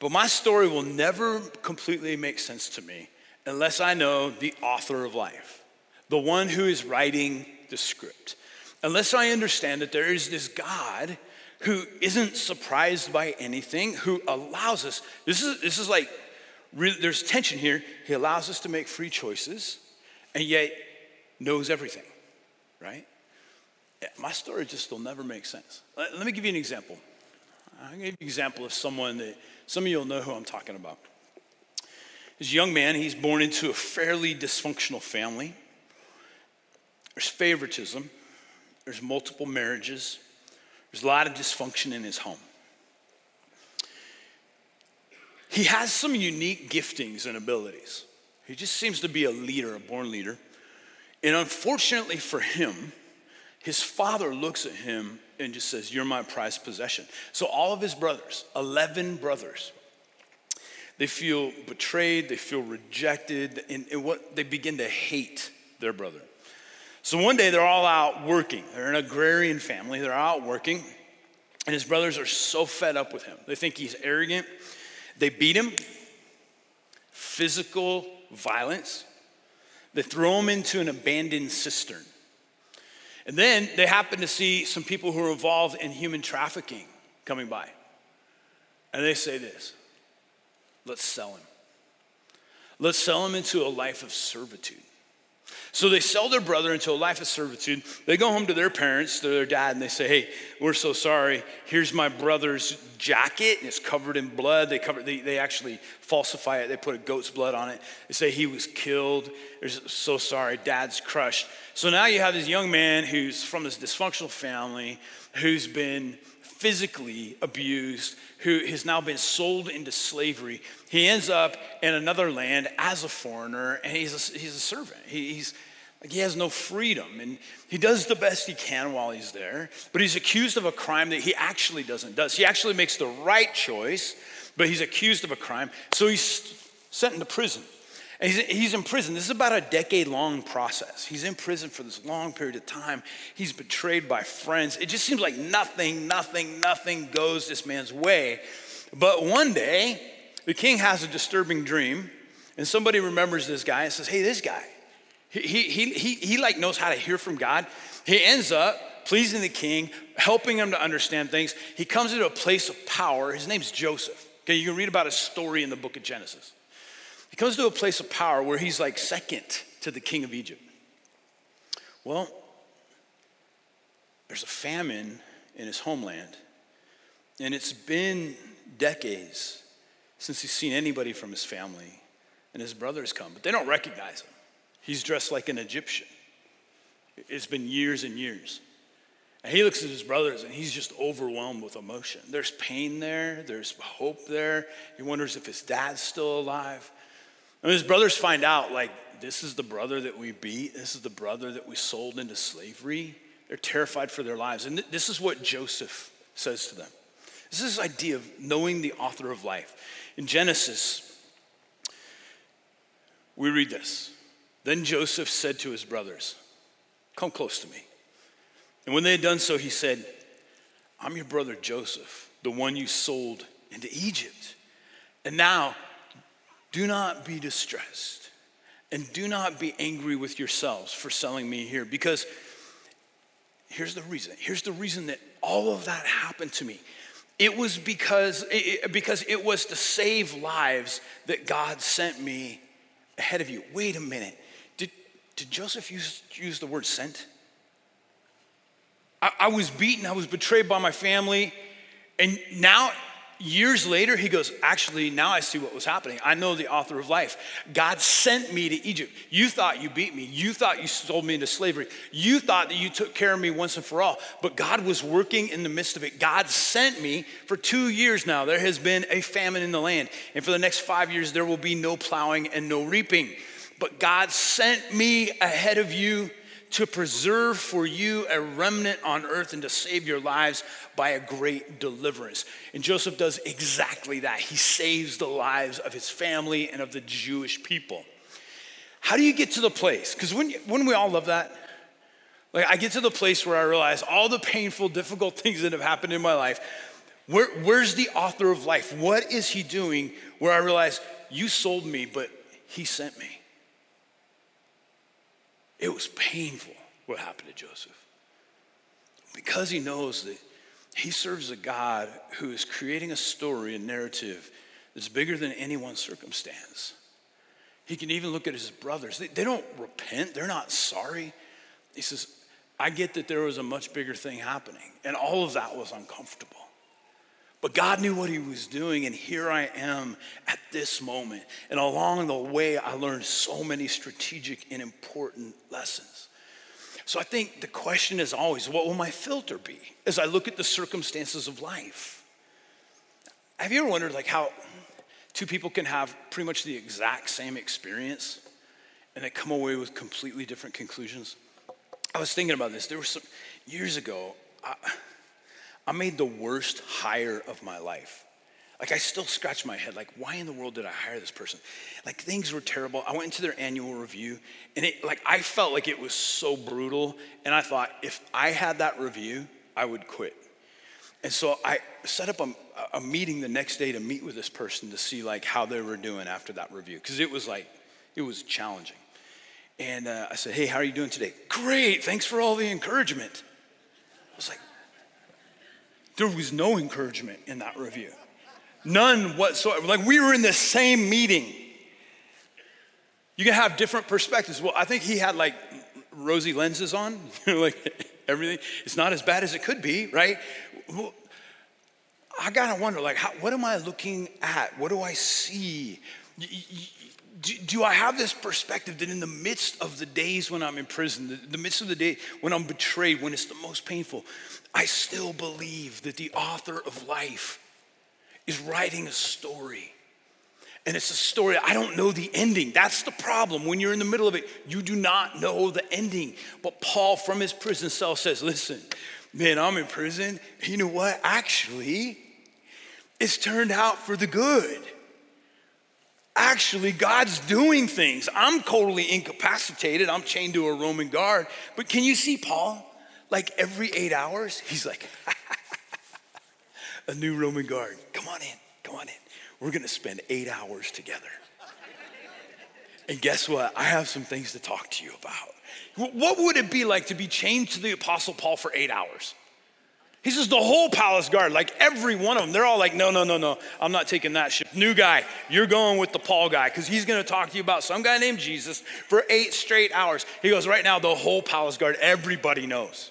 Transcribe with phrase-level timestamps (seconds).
[0.00, 3.10] But my story will never completely make sense to me
[3.44, 5.62] unless I know the author of life,
[6.08, 8.36] the one who is writing the script
[8.82, 11.18] unless I understand that there is this God
[11.60, 16.08] who isn't surprised by anything, who allows us, this is, this is like,
[16.72, 17.84] there's tension here.
[18.06, 19.80] He allows us to make free choices
[20.34, 20.72] and yet
[21.38, 22.04] knows everything,
[22.80, 23.06] right?
[24.18, 25.82] My story just will never make sense.
[25.96, 26.96] Let, let me give you an example.
[27.80, 30.20] I'm going to give you an example of someone that some of you will know
[30.20, 30.98] who I'm talking about.
[32.38, 35.54] This young man, he's born into a fairly dysfunctional family.
[37.14, 38.10] There's favoritism.
[38.84, 40.18] There's multiple marriages.
[40.90, 42.38] There's a lot of dysfunction in his home.
[45.48, 48.04] He has some unique giftings and abilities.
[48.46, 50.36] He just seems to be a leader, a born leader.
[51.22, 52.92] And unfortunately for him,
[53.64, 57.06] his father looks at him and just says, You're my prized possession.
[57.32, 59.72] So all of his brothers, 11 brothers,
[60.98, 66.20] they feel betrayed, they feel rejected, and, and what they begin to hate their brother.
[67.02, 68.64] So one day they're all out working.
[68.74, 70.84] They're an agrarian family, they're out working,
[71.66, 73.38] and his brothers are so fed up with him.
[73.46, 74.46] They think he's arrogant.
[75.16, 75.72] They beat him,
[77.12, 79.04] physical violence.
[79.94, 82.04] They throw him into an abandoned cistern.
[83.26, 86.84] And then they happen to see some people who are involved in human trafficking
[87.24, 87.68] coming by.
[88.92, 89.72] And they say this
[90.86, 91.40] let's sell him.
[92.78, 94.83] Let's sell him into a life of servitude.
[95.74, 97.82] So they sell their brother into a life of servitude.
[98.06, 100.28] They go home to their parents, to their dad, and they say, Hey,
[100.60, 101.42] we're so sorry.
[101.66, 104.70] Here's my brother's jacket, and it's covered in blood.
[104.70, 107.80] They, cover, they, they actually falsify it, they put a goat's blood on it.
[108.06, 109.28] They say he was killed.
[109.58, 110.60] They're so sorry.
[110.62, 111.48] Dad's crushed.
[111.74, 115.00] So now you have this young man who's from this dysfunctional family,
[115.32, 116.16] who's been
[116.56, 120.62] physically abused, who has now been sold into slavery.
[120.88, 125.00] He ends up in another land as a foreigner, and he's a, he's a servant.
[125.06, 125.54] He, he's
[126.00, 129.70] like he has no freedom, and he does the best he can while he's there.
[129.92, 132.36] But he's accused of a crime that he actually doesn't does.
[132.36, 134.14] He actually makes the right choice,
[134.56, 137.62] but he's accused of a crime, so he's sent into prison.
[138.20, 139.14] And he's, he's in prison.
[139.14, 141.04] This is about a decade long process.
[141.04, 143.02] He's in prison for this long period of time.
[143.34, 144.76] He's betrayed by friends.
[144.76, 148.40] It just seems like nothing, nothing, nothing goes this man's way.
[148.94, 150.00] But one day,
[150.44, 152.10] the king has a disturbing dream,
[152.56, 154.62] and somebody remembers this guy and says, Hey, this guy,
[155.30, 157.66] he, he, he, he, like knows how to hear from God.
[158.06, 161.54] He ends up pleasing the king, helping him to understand things.
[161.76, 163.32] He comes into a place of power.
[163.32, 164.28] His name's Joseph.
[164.44, 166.52] Okay, you can read about his story in the book of Genesis.
[167.34, 169.42] He comes to a place of power where he's like second
[169.80, 170.62] to the king of Egypt.
[172.04, 172.28] Well,
[174.28, 175.18] there's a famine
[175.56, 176.36] in his homeland,
[177.40, 178.36] and it's been
[178.78, 179.64] decades
[180.18, 182.00] since he's seen anybody from his family,
[182.52, 184.30] and his brothers come, but they don't recognize him.
[184.80, 186.06] He's dressed like an Egyptian.
[187.16, 188.60] It's been years and years.
[189.42, 192.20] And he looks at his brothers and he's just overwhelmed with emotion.
[192.30, 194.66] There's pain there, there's hope there.
[194.96, 196.92] He wonders if his dad's still alive.
[197.64, 198.90] And his brothers find out, like,
[199.22, 202.36] this is the brother that we beat, this is the brother that we sold into
[202.36, 203.16] slavery.
[203.48, 204.66] They're terrified for their lives.
[204.66, 206.88] And th- this is what Joseph says to them.
[207.50, 209.74] This is this idea of knowing the author of life.
[210.18, 211.18] In Genesis,
[213.34, 214.10] we read this.
[214.64, 216.34] Then Joseph said to his brothers,
[217.16, 217.82] Come close to me.
[218.84, 220.04] And when they had done so, he said,
[221.00, 224.54] I'm your brother Joseph, the one you sold into Egypt.
[225.24, 225.74] And now
[226.74, 228.30] do not be distressed
[228.90, 232.26] and do not be angry with yourselves for selling me here because
[233.68, 234.34] here's the reason.
[234.40, 236.80] Here's the reason that all of that happened to me.
[237.38, 242.60] It was because it, because it was to save lives that God sent me
[243.18, 243.62] ahead of you.
[243.72, 244.36] Wait a minute.
[244.76, 244.90] Did,
[245.36, 247.28] did Joseph use, use the word sent?
[249.22, 251.54] I, I was beaten, I was betrayed by my family,
[252.18, 252.90] and now
[253.38, 256.18] years later, he goes, Actually, now I see what was happening.
[256.24, 257.36] I know the author of life.
[257.72, 259.12] God sent me to Egypt.
[259.30, 260.24] You thought you beat me.
[260.24, 261.86] You thought you sold me into slavery.
[262.12, 264.18] You thought that you took care of me once and for all.
[264.42, 266.18] But God was working in the midst of it.
[266.20, 268.44] God sent me for two years now.
[268.44, 270.08] There has been a famine in the land.
[270.34, 273.30] And for the next five years, there will be no plowing and no reaping.
[273.78, 276.30] But God sent me ahead of you
[276.74, 280.64] to preserve for you a remnant on earth and to save your lives
[280.96, 282.44] by a great deliverance.
[282.72, 284.40] And Joseph does exactly that.
[284.40, 288.04] He saves the lives of his family and of the Jewish people.
[288.98, 290.14] How do you get to the place?
[290.14, 291.54] Because when, when we all love that,
[292.52, 295.72] like I get to the place where I realize all the painful, difficult things that
[295.72, 296.58] have happened in my life,
[297.26, 298.92] where, where's the author of life?
[298.96, 302.30] What is he doing where I realize you sold me, but
[302.66, 303.40] he sent me?
[305.84, 306.72] It was painful
[307.04, 307.92] what happened to Joseph.
[309.34, 310.38] Because he knows that
[310.96, 314.50] he serves a God who is creating a story, a narrative
[314.94, 316.94] that's bigger than any one circumstance.
[317.84, 319.18] He can even look at his brothers.
[319.18, 321.34] They, they don't repent, they're not sorry.
[321.94, 322.28] He says,
[322.80, 325.92] I get that there was a much bigger thing happening, and all of that was
[325.92, 326.63] uncomfortable.
[327.64, 331.44] But God knew what He was doing, and here I am at this moment.
[331.70, 336.28] And along the way, I learned so many strategic and important lessons.
[337.06, 340.46] So I think the question is always what will my filter be as I look
[340.46, 342.22] at the circumstances of life?
[343.58, 344.50] Have you ever wondered like how
[345.32, 348.40] two people can have pretty much the exact same experience
[349.16, 351.36] and they come away with completely different conclusions?
[352.14, 352.88] I was thinking about this.
[352.88, 353.22] There were some
[353.64, 354.34] years ago.
[354.62, 354.74] I,
[355.86, 358.24] I made the worst hire of my life.
[358.80, 361.30] Like, I still scratch my head, like, why in the world did I hire this
[361.30, 361.60] person?
[362.04, 363.04] Like, things were terrible.
[363.06, 364.38] I went into their annual review,
[364.76, 367.16] and it, like, I felt like it was so brutal.
[367.44, 370.34] And I thought, if I had that review, I would quit.
[371.22, 372.52] And so I set up a,
[372.92, 375.80] a meeting the next day to meet with this person to see, like, how they
[375.80, 376.96] were doing after that review.
[376.96, 377.68] Because it was like,
[378.16, 378.96] it was challenging.
[379.78, 381.32] And uh, I said, hey, how are you doing today?
[381.48, 383.44] Great, thanks for all the encouragement.
[384.32, 384.60] I was like,
[386.16, 388.10] there was no encouragement in that review.
[388.84, 389.86] None whatsoever.
[389.86, 391.52] Like we were in the same meeting.
[393.36, 394.62] You can have different perspectives.
[394.62, 395.54] Well, I think he had like
[396.12, 398.58] rosy lenses on, like everything.
[398.84, 400.38] It's not as bad as it could be, right?
[400.88, 401.14] Well,
[402.40, 404.78] I gotta wonder, like, how, what am I looking at?
[404.78, 406.00] What do I see?
[407.44, 410.78] Do, do, I have this perspective that in the midst of the days when I'm
[410.78, 413.84] in prison, the, the midst of the day when I'm betrayed, when it's the most
[413.84, 414.24] painful,
[414.74, 417.58] I still believe that the author of life
[418.46, 419.92] is writing a story.
[420.86, 422.72] And it's a story, I don't know the ending.
[422.72, 423.66] That's the problem.
[423.66, 426.34] When you're in the middle of it, you do not know the ending.
[426.62, 428.80] But Paul, from his prison cell, says, Listen,
[429.34, 430.40] man, I'm in prison.
[430.62, 431.20] You know what?
[431.22, 432.18] Actually,
[433.20, 434.80] it's turned out for the good.
[436.36, 438.28] Actually, God's doing things.
[438.34, 440.08] I'm totally incapacitated.
[440.08, 441.46] I'm chained to a Roman guard.
[441.76, 442.84] But can you see Paul?
[443.30, 445.08] Like every eight hours, he's like,
[447.08, 447.96] a new Roman guard.
[448.12, 449.14] Come on in, come on in.
[449.60, 451.20] We're gonna spend eight hours together.
[453.08, 453.72] And guess what?
[453.76, 456.12] I have some things to talk to you about.
[456.14, 459.34] What would it be like to be chained to the Apostle Paul for eight hours?
[460.24, 463.10] He says the whole palace guard, like every one of them, they're all like, no,
[463.10, 464.68] no, no, no, I'm not taking that ship.
[464.74, 467.62] New guy, you're going with the Paul guy because he's going to talk to you
[467.62, 470.24] about some guy named Jesus for eight straight hours.
[470.40, 473.10] He goes, right now, the whole palace guard, everybody knows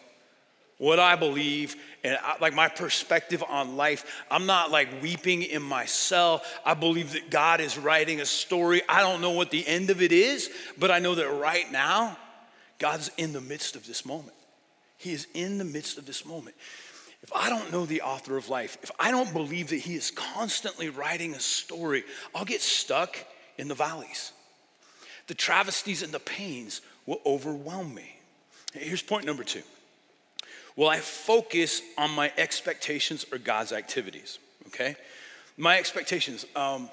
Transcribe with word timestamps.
what 0.79 0.99
I 0.99 1.15
believe 1.15 1.75
and 2.03 2.17
I, 2.21 2.35
like 2.41 2.55
my 2.55 2.67
perspective 2.67 3.43
on 3.47 3.77
life. 3.77 4.23
I'm 4.31 4.47
not 4.47 4.71
like 4.71 4.89
weeping 5.01 5.43
in 5.43 5.61
my 5.61 5.85
cell. 5.85 6.41
I 6.65 6.73
believe 6.73 7.13
that 7.13 7.29
God 7.29 7.61
is 7.61 7.77
writing 7.77 8.21
a 8.21 8.25
story. 8.25 8.81
I 8.89 9.01
don't 9.01 9.21
know 9.21 9.31
what 9.31 9.51
the 9.51 9.65
end 9.67 9.91
of 9.91 10.01
it 10.01 10.11
is, 10.11 10.49
but 10.79 10.89
I 10.89 10.97
know 10.97 11.13
that 11.13 11.29
right 11.29 11.71
now, 11.71 12.17
God's 12.79 13.11
in 13.17 13.33
the 13.33 13.39
midst 13.39 13.75
of 13.75 13.85
this 13.85 14.03
moment. 14.03 14.35
He 14.97 15.13
is 15.13 15.27
in 15.33 15.57
the 15.57 15.63
midst 15.63 15.97
of 15.97 16.05
this 16.05 16.25
moment. 16.25 16.55
If 17.23 17.31
I 17.33 17.49
don't 17.49 17.71
know 17.71 17.85
the 17.85 18.01
author 18.01 18.35
of 18.35 18.49
life, 18.49 18.77
if 18.83 18.91
I 18.99 19.09
don't 19.09 19.31
believe 19.31 19.69
that 19.69 19.77
he 19.77 19.95
is 19.95 20.11
constantly 20.11 20.89
writing 20.89 21.33
a 21.33 21.39
story, 21.39 22.03
I'll 22.35 22.43
get 22.43 22.61
stuck 22.61 23.17
in 23.57 23.69
the 23.69 23.75
valleys. 23.75 24.33
The 25.27 25.33
travesties 25.33 26.03
and 26.03 26.11
the 26.11 26.19
pains 26.19 26.81
will 27.05 27.21
overwhelm 27.25 27.95
me. 27.95 28.17
Here's 28.73 29.01
point 29.01 29.25
number 29.25 29.43
two 29.43 29.63
Will 30.75 30.89
I 30.89 30.99
focus 30.99 31.81
on 31.97 32.11
my 32.11 32.31
expectations 32.37 33.25
or 33.31 33.37
God's 33.37 33.71
activities? 33.71 34.39
Okay? 34.67 34.95
My 35.55 35.79
expectations. 35.79 36.45
Um, 36.55 36.89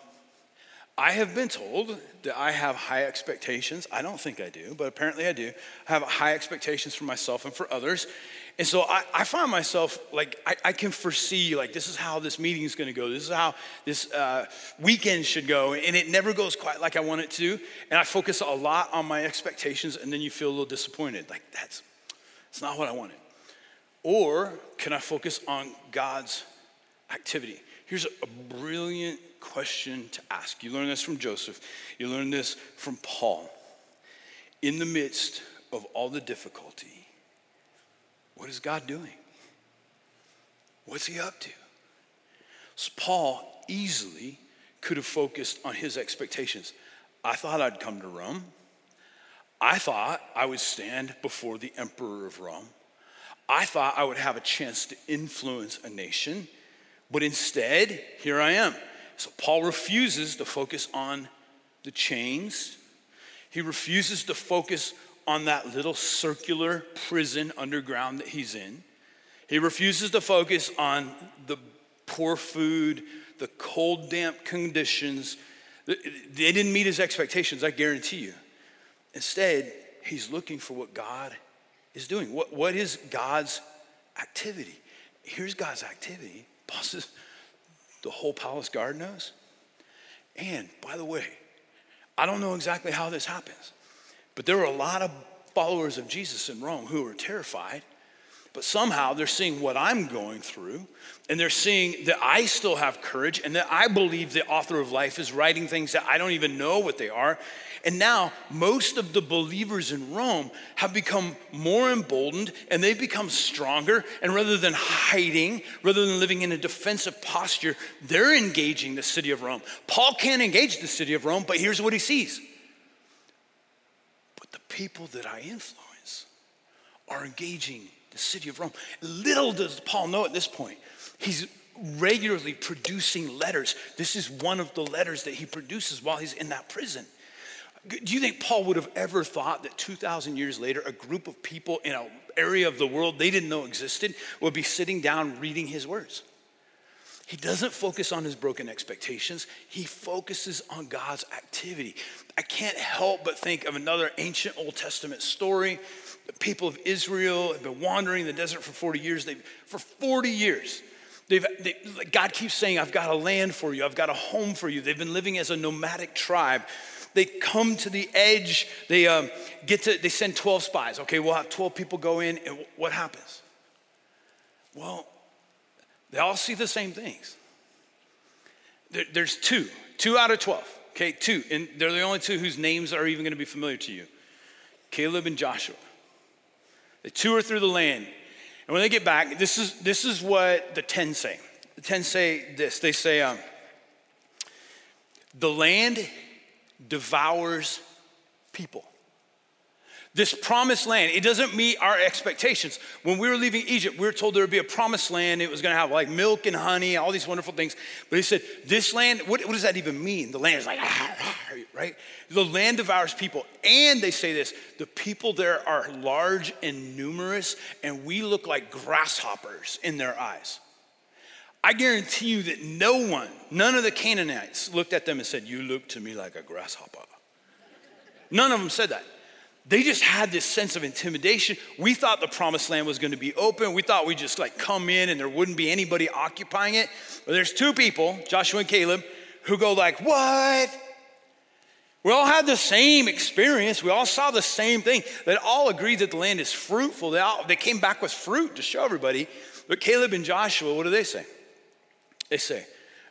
I 1.00 1.12
have 1.12 1.34
been 1.34 1.48
told 1.48 1.98
that 2.24 2.38
I 2.38 2.50
have 2.50 2.76
high 2.76 3.04
expectations. 3.04 3.86
I 3.90 4.02
don't 4.02 4.20
think 4.20 4.38
I 4.38 4.50
do, 4.50 4.74
but 4.76 4.86
apparently 4.86 5.26
I 5.26 5.32
do. 5.32 5.50
I 5.88 5.92
have 5.94 6.02
high 6.02 6.34
expectations 6.34 6.94
for 6.94 7.04
myself 7.04 7.46
and 7.46 7.54
for 7.54 7.72
others. 7.72 8.06
And 8.58 8.66
so 8.66 8.82
I, 8.82 9.02
I 9.14 9.24
find 9.24 9.50
myself 9.50 9.98
like, 10.12 10.38
I, 10.46 10.56
I, 10.62 10.72
can 10.74 10.90
foresee, 10.90 11.56
like, 11.56 11.72
this 11.72 11.88
is 11.88 11.96
how 11.96 12.18
this 12.18 12.38
meeting 12.38 12.64
is 12.64 12.74
gonna 12.74 12.92
go. 12.92 13.08
This 13.08 13.22
is 13.22 13.34
how 13.34 13.54
this 13.86 14.12
uh, 14.12 14.44
weekend 14.78 15.24
should 15.24 15.46
go. 15.46 15.72
And 15.72 15.96
it 15.96 16.10
never 16.10 16.34
goes 16.34 16.54
quite 16.54 16.82
like 16.82 16.96
I 16.96 17.00
want 17.00 17.22
it 17.22 17.30
to. 17.30 17.58
And 17.90 17.98
I 17.98 18.04
focus 18.04 18.42
a 18.42 18.54
lot 18.54 18.92
on 18.92 19.06
my 19.06 19.24
expectations, 19.24 19.96
and 19.96 20.12
then 20.12 20.20
you 20.20 20.30
feel 20.30 20.48
a 20.48 20.50
little 20.50 20.66
disappointed. 20.66 21.30
Like, 21.30 21.44
that's, 21.50 21.82
that's 22.50 22.60
not 22.60 22.76
what 22.76 22.88
I 22.88 22.92
wanted. 22.92 23.16
Or 24.02 24.52
can 24.76 24.92
I 24.92 24.98
focus 24.98 25.40
on 25.48 25.70
God's 25.92 26.44
activity? 27.10 27.58
Here's 27.86 28.04
a 28.04 28.54
brilliant 28.54 29.18
question 29.40 30.08
to 30.12 30.20
ask. 30.30 30.62
You 30.62 30.72
learn 30.72 30.88
this 30.88 31.02
from 31.02 31.18
Joseph, 31.18 31.60
you 31.98 32.08
learn 32.08 32.30
this 32.30 32.54
from 32.76 32.98
Paul. 33.02 33.50
In 34.62 34.78
the 34.78 34.86
midst 34.86 35.42
of 35.72 35.84
all 35.94 36.10
the 36.10 36.20
difficulty, 36.20 37.06
what 38.34 38.48
is 38.48 38.60
God 38.60 38.86
doing? 38.86 39.14
What's 40.84 41.06
he 41.06 41.18
up 41.18 41.40
to? 41.40 41.50
So 42.74 42.90
Paul 42.96 43.64
easily 43.68 44.38
could 44.80 44.96
have 44.96 45.06
focused 45.06 45.58
on 45.64 45.74
his 45.74 45.96
expectations. 45.96 46.72
I 47.24 47.36
thought 47.36 47.60
I'd 47.60 47.80
come 47.80 48.00
to 48.00 48.08
Rome. 48.08 48.44
I 49.60 49.78
thought 49.78 50.20
I 50.34 50.46
would 50.46 50.60
stand 50.60 51.14
before 51.20 51.58
the 51.58 51.72
emperor 51.76 52.26
of 52.26 52.40
Rome. 52.40 52.64
I 53.48 53.64
thought 53.64 53.94
I 53.96 54.04
would 54.04 54.16
have 54.16 54.36
a 54.36 54.40
chance 54.40 54.86
to 54.86 54.96
influence 55.06 55.80
a 55.84 55.90
nation, 55.90 56.48
but 57.10 57.22
instead, 57.22 58.02
here 58.20 58.40
I 58.40 58.52
am. 58.52 58.74
So 59.20 59.28
Paul 59.36 59.64
refuses 59.64 60.36
to 60.36 60.46
focus 60.46 60.88
on 60.94 61.28
the 61.84 61.90
chains. 61.90 62.78
He 63.50 63.60
refuses 63.60 64.24
to 64.24 64.34
focus 64.34 64.94
on 65.26 65.44
that 65.44 65.74
little 65.74 65.92
circular 65.92 66.86
prison 67.06 67.52
underground 67.58 68.20
that 68.20 68.28
he's 68.28 68.54
in. 68.54 68.82
He 69.46 69.58
refuses 69.58 70.10
to 70.12 70.22
focus 70.22 70.70
on 70.78 71.10
the 71.46 71.58
poor 72.06 72.34
food, 72.34 73.02
the 73.38 73.48
cold, 73.58 74.08
damp 74.08 74.42
conditions. 74.42 75.36
They 75.84 76.52
didn't 76.52 76.72
meet 76.72 76.86
his 76.86 76.98
expectations, 76.98 77.62
I 77.62 77.72
guarantee 77.72 78.20
you. 78.20 78.32
Instead, 79.12 79.70
he's 80.02 80.30
looking 80.32 80.58
for 80.58 80.72
what 80.72 80.94
God 80.94 81.36
is 81.92 82.08
doing. 82.08 82.32
What, 82.32 82.54
what 82.54 82.74
is 82.74 82.96
God's 83.10 83.60
activity? 84.18 84.80
Here's 85.24 85.52
God's 85.52 85.82
activity. 85.82 86.46
Bosses, 86.66 87.08
the 88.02 88.10
whole 88.10 88.32
palace 88.32 88.68
guard 88.68 88.96
knows. 88.96 89.32
And 90.36 90.68
by 90.82 90.96
the 90.96 91.04
way, 91.04 91.26
I 92.16 92.26
don't 92.26 92.40
know 92.40 92.54
exactly 92.54 92.92
how 92.92 93.10
this 93.10 93.26
happens, 93.26 93.72
but 94.34 94.46
there 94.46 94.56
were 94.56 94.64
a 94.64 94.70
lot 94.70 95.02
of 95.02 95.10
followers 95.54 95.98
of 95.98 96.08
Jesus 96.08 96.48
in 96.48 96.60
Rome 96.60 96.86
who 96.86 97.02
were 97.02 97.14
terrified 97.14 97.82
but 98.52 98.64
somehow 98.64 99.14
they're 99.14 99.26
seeing 99.26 99.60
what 99.60 99.76
I'm 99.76 100.06
going 100.06 100.40
through, 100.40 100.86
and 101.28 101.38
they're 101.38 101.50
seeing 101.50 102.04
that 102.06 102.16
I 102.22 102.46
still 102.46 102.76
have 102.76 103.00
courage, 103.00 103.40
and 103.44 103.54
that 103.56 103.68
I 103.70 103.88
believe 103.88 104.32
the 104.32 104.46
author 104.46 104.80
of 104.80 104.90
life 104.90 105.18
is 105.18 105.32
writing 105.32 105.68
things 105.68 105.92
that 105.92 106.04
I 106.08 106.18
don't 106.18 106.32
even 106.32 106.58
know 106.58 106.80
what 106.80 106.98
they 106.98 107.08
are. 107.08 107.38
And 107.84 107.98
now, 107.98 108.32
most 108.50 108.98
of 108.98 109.14
the 109.14 109.22
believers 109.22 109.90
in 109.90 110.12
Rome 110.12 110.50
have 110.74 110.92
become 110.92 111.34
more 111.50 111.90
emboldened 111.90 112.52
and 112.70 112.82
they've 112.82 112.98
become 112.98 113.30
stronger. 113.30 114.04
And 114.20 114.34
rather 114.34 114.58
than 114.58 114.74
hiding, 114.76 115.62
rather 115.82 116.04
than 116.04 116.20
living 116.20 116.42
in 116.42 116.52
a 116.52 116.58
defensive 116.58 117.22
posture, 117.22 117.76
they're 118.02 118.36
engaging 118.36 118.96
the 118.96 119.02
city 119.02 119.30
of 119.30 119.42
Rome. 119.42 119.62
Paul 119.86 120.12
can't 120.12 120.42
engage 120.42 120.80
the 120.80 120.86
city 120.86 121.14
of 121.14 121.24
Rome, 121.24 121.44
but 121.46 121.56
here's 121.56 121.80
what 121.80 121.94
he 121.94 121.98
sees. 121.98 122.38
But 124.38 124.52
the 124.52 124.60
people 124.68 125.06
that 125.12 125.24
I 125.24 125.40
influence 125.40 126.26
are 127.08 127.24
engaging 127.24 127.88
the 128.10 128.18
city 128.18 128.48
of 128.48 128.58
Rome. 128.60 128.72
Little 129.00 129.52
does 129.52 129.80
Paul 129.80 130.08
know 130.08 130.24
at 130.24 130.32
this 130.32 130.48
point, 130.48 130.78
he's 131.18 131.46
regularly 131.98 132.52
producing 132.52 133.38
letters. 133.38 133.74
This 133.96 134.16
is 134.16 134.30
one 134.30 134.60
of 134.60 134.74
the 134.74 134.82
letters 134.82 135.24
that 135.24 135.34
he 135.34 135.46
produces 135.46 136.02
while 136.02 136.18
he's 136.18 136.32
in 136.32 136.50
that 136.50 136.68
prison. 136.68 137.06
Do 137.88 138.12
you 138.12 138.20
think 138.20 138.40
Paul 138.40 138.64
would 138.64 138.76
have 138.76 138.90
ever 138.94 139.24
thought 139.24 139.62
that 139.62 139.78
2,000 139.78 140.36
years 140.36 140.60
later, 140.60 140.82
a 140.84 140.92
group 140.92 141.26
of 141.26 141.42
people 141.42 141.80
in 141.82 141.94
an 141.94 142.10
area 142.36 142.68
of 142.68 142.78
the 142.78 142.86
world 142.86 143.18
they 143.18 143.30
didn't 143.30 143.48
know 143.48 143.64
existed 143.64 144.14
would 144.40 144.52
be 144.52 144.62
sitting 144.62 145.00
down 145.00 145.40
reading 145.40 145.66
his 145.66 145.86
words? 145.86 146.22
He 147.26 147.36
doesn't 147.36 147.72
focus 147.72 148.10
on 148.10 148.24
his 148.24 148.34
broken 148.34 148.68
expectations, 148.68 149.46
he 149.68 149.84
focuses 149.84 150.62
on 150.68 150.88
God's 150.88 151.24
activity. 151.32 151.94
I 152.36 152.42
can't 152.42 152.76
help 152.76 153.24
but 153.24 153.38
think 153.38 153.66
of 153.66 153.76
another 153.76 154.10
ancient 154.18 154.58
Old 154.58 154.74
Testament 154.74 155.22
story 155.22 155.78
the 156.30 156.38
people 156.38 156.68
of 156.68 156.78
Israel 156.84 157.52
have 157.52 157.62
been 157.64 157.80
wandering 157.80 158.20
in 158.20 158.26
the 158.28 158.32
desert 158.32 158.62
for 158.62 158.70
40 158.70 159.00
years. 159.00 159.24
They've, 159.24 159.42
for 159.66 159.78
40 159.78 160.30
years, 160.30 160.80
they've, 161.28 161.44
they, 161.58 161.74
God 162.12 162.32
keeps 162.32 162.54
saying, 162.54 162.78
I've 162.78 162.92
got 162.92 163.10
a 163.10 163.16
land 163.16 163.52
for 163.52 163.74
you, 163.74 163.84
I've 163.84 163.96
got 163.96 164.10
a 164.10 164.14
home 164.14 164.54
for 164.54 164.68
you. 164.68 164.80
They've 164.80 164.96
been 164.96 165.12
living 165.12 165.38
as 165.38 165.50
a 165.50 165.56
nomadic 165.56 166.14
tribe. 166.14 166.62
They 167.14 167.24
come 167.24 167.74
to 167.78 167.90
the 167.90 168.08
edge, 168.14 168.68
they 168.88 169.08
um, 169.08 169.28
get 169.66 169.82
to, 169.82 169.98
they 169.98 170.08
send 170.08 170.36
12 170.36 170.62
spies. 170.62 171.00
Okay, 171.00 171.18
we'll 171.18 171.34
have 171.34 171.48
12 171.48 171.74
people 171.74 171.98
go 171.98 172.20
in, 172.20 172.38
and 172.46 172.64
what 172.76 172.92
happens? 172.92 173.42
Well, 174.76 175.06
they 176.12 176.18
all 176.18 176.36
see 176.36 176.54
the 176.54 176.68
same 176.68 176.92
things. 176.92 177.34
There, 178.92 179.04
there's 179.12 179.34
two, 179.34 179.68
two 179.98 180.16
out 180.16 180.30
of 180.30 180.38
12. 180.38 180.78
Okay, 180.90 181.10
two. 181.10 181.42
And 181.50 181.68
they're 181.76 181.90
the 181.90 182.02
only 182.02 182.20
two 182.20 182.38
whose 182.38 182.56
names 182.56 182.92
are 182.92 183.04
even 183.04 183.24
going 183.24 183.32
to 183.32 183.38
be 183.38 183.44
familiar 183.44 183.78
to 183.78 183.92
you 183.92 184.06
Caleb 184.92 185.26
and 185.26 185.36
Joshua. 185.36 185.74
They 187.02 187.10
tour 187.10 187.42
through 187.42 187.60
the 187.60 187.68
land. 187.68 188.06
And 188.66 188.74
when 188.74 188.82
they 188.82 188.88
get 188.88 189.04
back, 189.04 189.38
this 189.38 189.58
is, 189.58 189.80
this 189.80 190.04
is 190.04 190.22
what 190.22 190.74
the 190.74 190.82
10 190.82 191.14
say. 191.14 191.40
The 191.74 191.80
10 191.80 192.02
say 192.02 192.54
this 192.54 192.78
they 192.78 192.92
say, 192.92 193.20
um, 193.22 193.38
the 195.38 195.50
land 195.50 196.06
devours 196.88 197.80
people. 198.52 198.84
This 200.12 200.34
promised 200.34 200.88
land, 200.88 201.12
it 201.12 201.22
doesn't 201.22 201.54
meet 201.54 201.76
our 201.80 201.96
expectations. 201.96 202.80
When 203.04 203.18
we 203.18 203.28
were 203.28 203.36
leaving 203.36 203.62
Egypt, 203.68 203.96
we 203.96 204.04
were 204.04 204.12
told 204.12 204.34
there 204.34 204.42
would 204.42 204.50
be 204.50 204.58
a 204.58 204.64
promised 204.64 205.12
land. 205.12 205.40
It 205.40 205.48
was 205.48 205.62
going 205.62 205.72
to 205.72 205.78
have 205.78 205.92
like 205.92 206.08
milk 206.08 206.46
and 206.46 206.56
honey, 206.56 206.96
all 206.96 207.12
these 207.12 207.28
wonderful 207.28 207.52
things. 207.52 207.76
But 208.08 208.16
he 208.16 208.22
said, 208.22 208.42
This 208.66 208.92
land, 208.92 209.20
what, 209.26 209.40
what 209.44 209.52
does 209.52 209.62
that 209.62 209.76
even 209.76 210.02
mean? 210.02 210.32
The 210.32 210.40
land 210.40 210.56
is 210.56 210.66
like, 210.66 210.80
ah, 210.82 211.16
ah, 211.20 211.36
right? 211.72 211.94
The 212.28 212.44
land 212.44 212.78
devours 212.78 213.14
people. 213.14 213.46
And 213.62 214.00
they 214.00 214.10
say 214.10 214.32
this 214.32 214.52
the 214.78 214.86
people 214.86 215.32
there 215.32 215.66
are 215.68 215.88
large 215.92 216.52
and 216.60 216.96
numerous, 216.96 217.54
and 217.84 218.04
we 218.04 218.22
look 218.22 218.48
like 218.48 218.72
grasshoppers 218.72 219.78
in 219.84 219.96
their 219.96 220.18
eyes. 220.18 220.58
I 221.62 221.72
guarantee 221.72 222.30
you 222.30 222.42
that 222.44 222.64
no 222.64 223.06
one, 223.06 223.28
none 223.52 223.76
of 223.76 223.84
the 223.84 223.90
Canaanites 223.92 224.74
looked 224.74 224.92
at 224.92 225.06
them 225.06 225.18
and 225.18 225.26
said, 225.26 225.44
You 225.44 225.62
look 225.62 225.86
to 225.90 226.00
me 226.00 226.14
like 226.14 226.34
a 226.34 226.42
grasshopper. 226.42 226.98
None 228.32 228.50
of 228.50 228.58
them 228.58 228.70
said 228.70 228.88
that. 228.88 229.04
They 229.66 229.82
just 229.82 230.02
had 230.02 230.32
this 230.32 230.44
sense 230.44 230.74
of 230.74 230.84
intimidation. 230.84 231.56
We 231.78 231.94
thought 231.94 232.20
the 232.20 232.28
promised 232.28 232.70
land 232.70 232.86
was 232.86 232.98
going 232.98 233.12
to 233.12 233.16
be 233.16 233.34
open. 233.34 233.72
We 233.72 233.82
thought 233.82 234.06
we'd 234.06 234.18
just 234.18 234.38
like 234.38 234.58
come 234.58 234.88
in 234.88 235.08
and 235.10 235.20
there 235.20 235.28
wouldn't 235.28 235.56
be 235.56 235.70
anybody 235.70 236.08
occupying 236.08 236.74
it. 236.74 236.88
But 237.26 237.32
there's 237.32 237.52
two 237.52 237.72
people, 237.72 238.18
Joshua 238.28 238.60
and 238.60 238.68
Caleb, 238.68 239.04
who 239.44 239.58
go 239.58 239.72
like, 239.72 240.00
"What?" 240.00 240.70
We 242.02 242.12
all 242.12 242.26
had 242.26 242.46
the 242.46 242.56
same 242.56 243.08
experience. 243.08 243.82
We 243.82 243.90
all 243.90 244.06
saw 244.06 244.30
the 244.30 244.40
same 244.40 244.80
thing. 244.80 245.02
They 245.26 245.36
all 245.36 245.68
agreed 245.68 245.98
that 245.98 246.10
the 246.10 246.16
land 246.16 246.40
is 246.40 246.50
fruitful. 246.50 247.10
They, 247.10 247.20
all, 247.20 247.44
they 247.46 247.56
came 247.56 247.78
back 247.78 248.00
with 248.00 248.10
fruit 248.10 248.56
to 248.56 248.62
show 248.62 248.84
everybody. 248.84 249.28
But 249.68 249.80
Caleb 249.80 250.14
and 250.14 250.24
Joshua, 250.24 250.74
what 250.74 250.84
do 250.84 250.90
they 250.90 251.04
say? 251.04 251.26
They 252.30 252.38
say, 252.38 252.66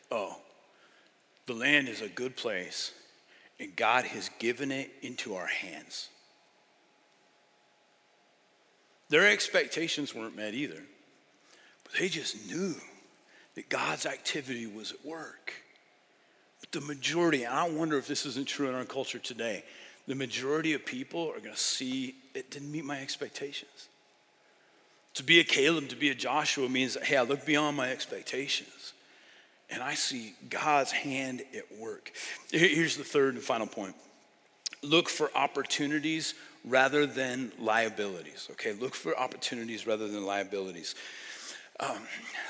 Oh, 0.09 0.35
the 1.45 1.53
land 1.53 1.87
is 1.87 2.01
a 2.01 2.07
good 2.07 2.35
place, 2.35 2.91
and 3.59 3.75
God 3.75 4.05
has 4.05 4.29
given 4.39 4.71
it 4.71 4.89
into 5.01 5.35
our 5.35 5.45
hands. 5.45 6.09
Their 9.09 9.27
expectations 9.27 10.13
weren't 10.13 10.35
met 10.35 10.53
either, 10.53 10.81
but 11.83 11.93
they 11.99 12.09
just 12.09 12.47
knew 12.47 12.75
that 13.55 13.69
God's 13.69 14.05
activity 14.05 14.67
was 14.67 14.91
at 14.91 15.05
work. 15.05 15.53
But 16.59 16.71
the 16.71 16.81
majority, 16.81 17.43
and 17.43 17.53
I 17.53 17.67
wonder 17.67 17.97
if 17.97 18.07
this 18.07 18.25
isn't 18.25 18.47
true 18.47 18.69
in 18.69 18.75
our 18.75 18.85
culture 18.85 19.19
today, 19.19 19.63
the 20.07 20.15
majority 20.15 20.73
of 20.73 20.85
people 20.85 21.29
are 21.29 21.39
going 21.39 21.53
to 21.53 21.57
see 21.57 22.15
it 22.33 22.51
didn't 22.51 22.71
meet 22.71 22.85
my 22.85 22.99
expectations. 22.99 23.89
To 25.15 25.23
be 25.23 25.39
a 25.39 25.43
Caleb, 25.43 25.89
to 25.89 25.95
be 25.95 26.09
a 26.09 26.15
Joshua 26.15 26.69
means, 26.69 26.95
hey, 27.01 27.17
I 27.17 27.23
look 27.23 27.45
beyond 27.45 27.75
my 27.75 27.89
expectations 27.91 28.93
and 29.69 29.83
I 29.83 29.93
see 29.93 30.33
God's 30.49 30.91
hand 30.91 31.43
at 31.55 31.77
work. 31.77 32.11
Here's 32.51 32.97
the 32.97 33.03
third 33.03 33.35
and 33.35 33.43
final 33.43 33.67
point 33.67 33.95
look 34.81 35.09
for 35.09 35.29
opportunities 35.35 36.35
rather 36.65 37.05
than 37.05 37.51
liabilities. 37.59 38.47
Okay, 38.51 38.73
look 38.73 38.95
for 38.95 39.17
opportunities 39.17 39.87
rather 39.87 40.07
than 40.07 40.25
liabilities. 40.25 40.95
Um, 41.79 41.99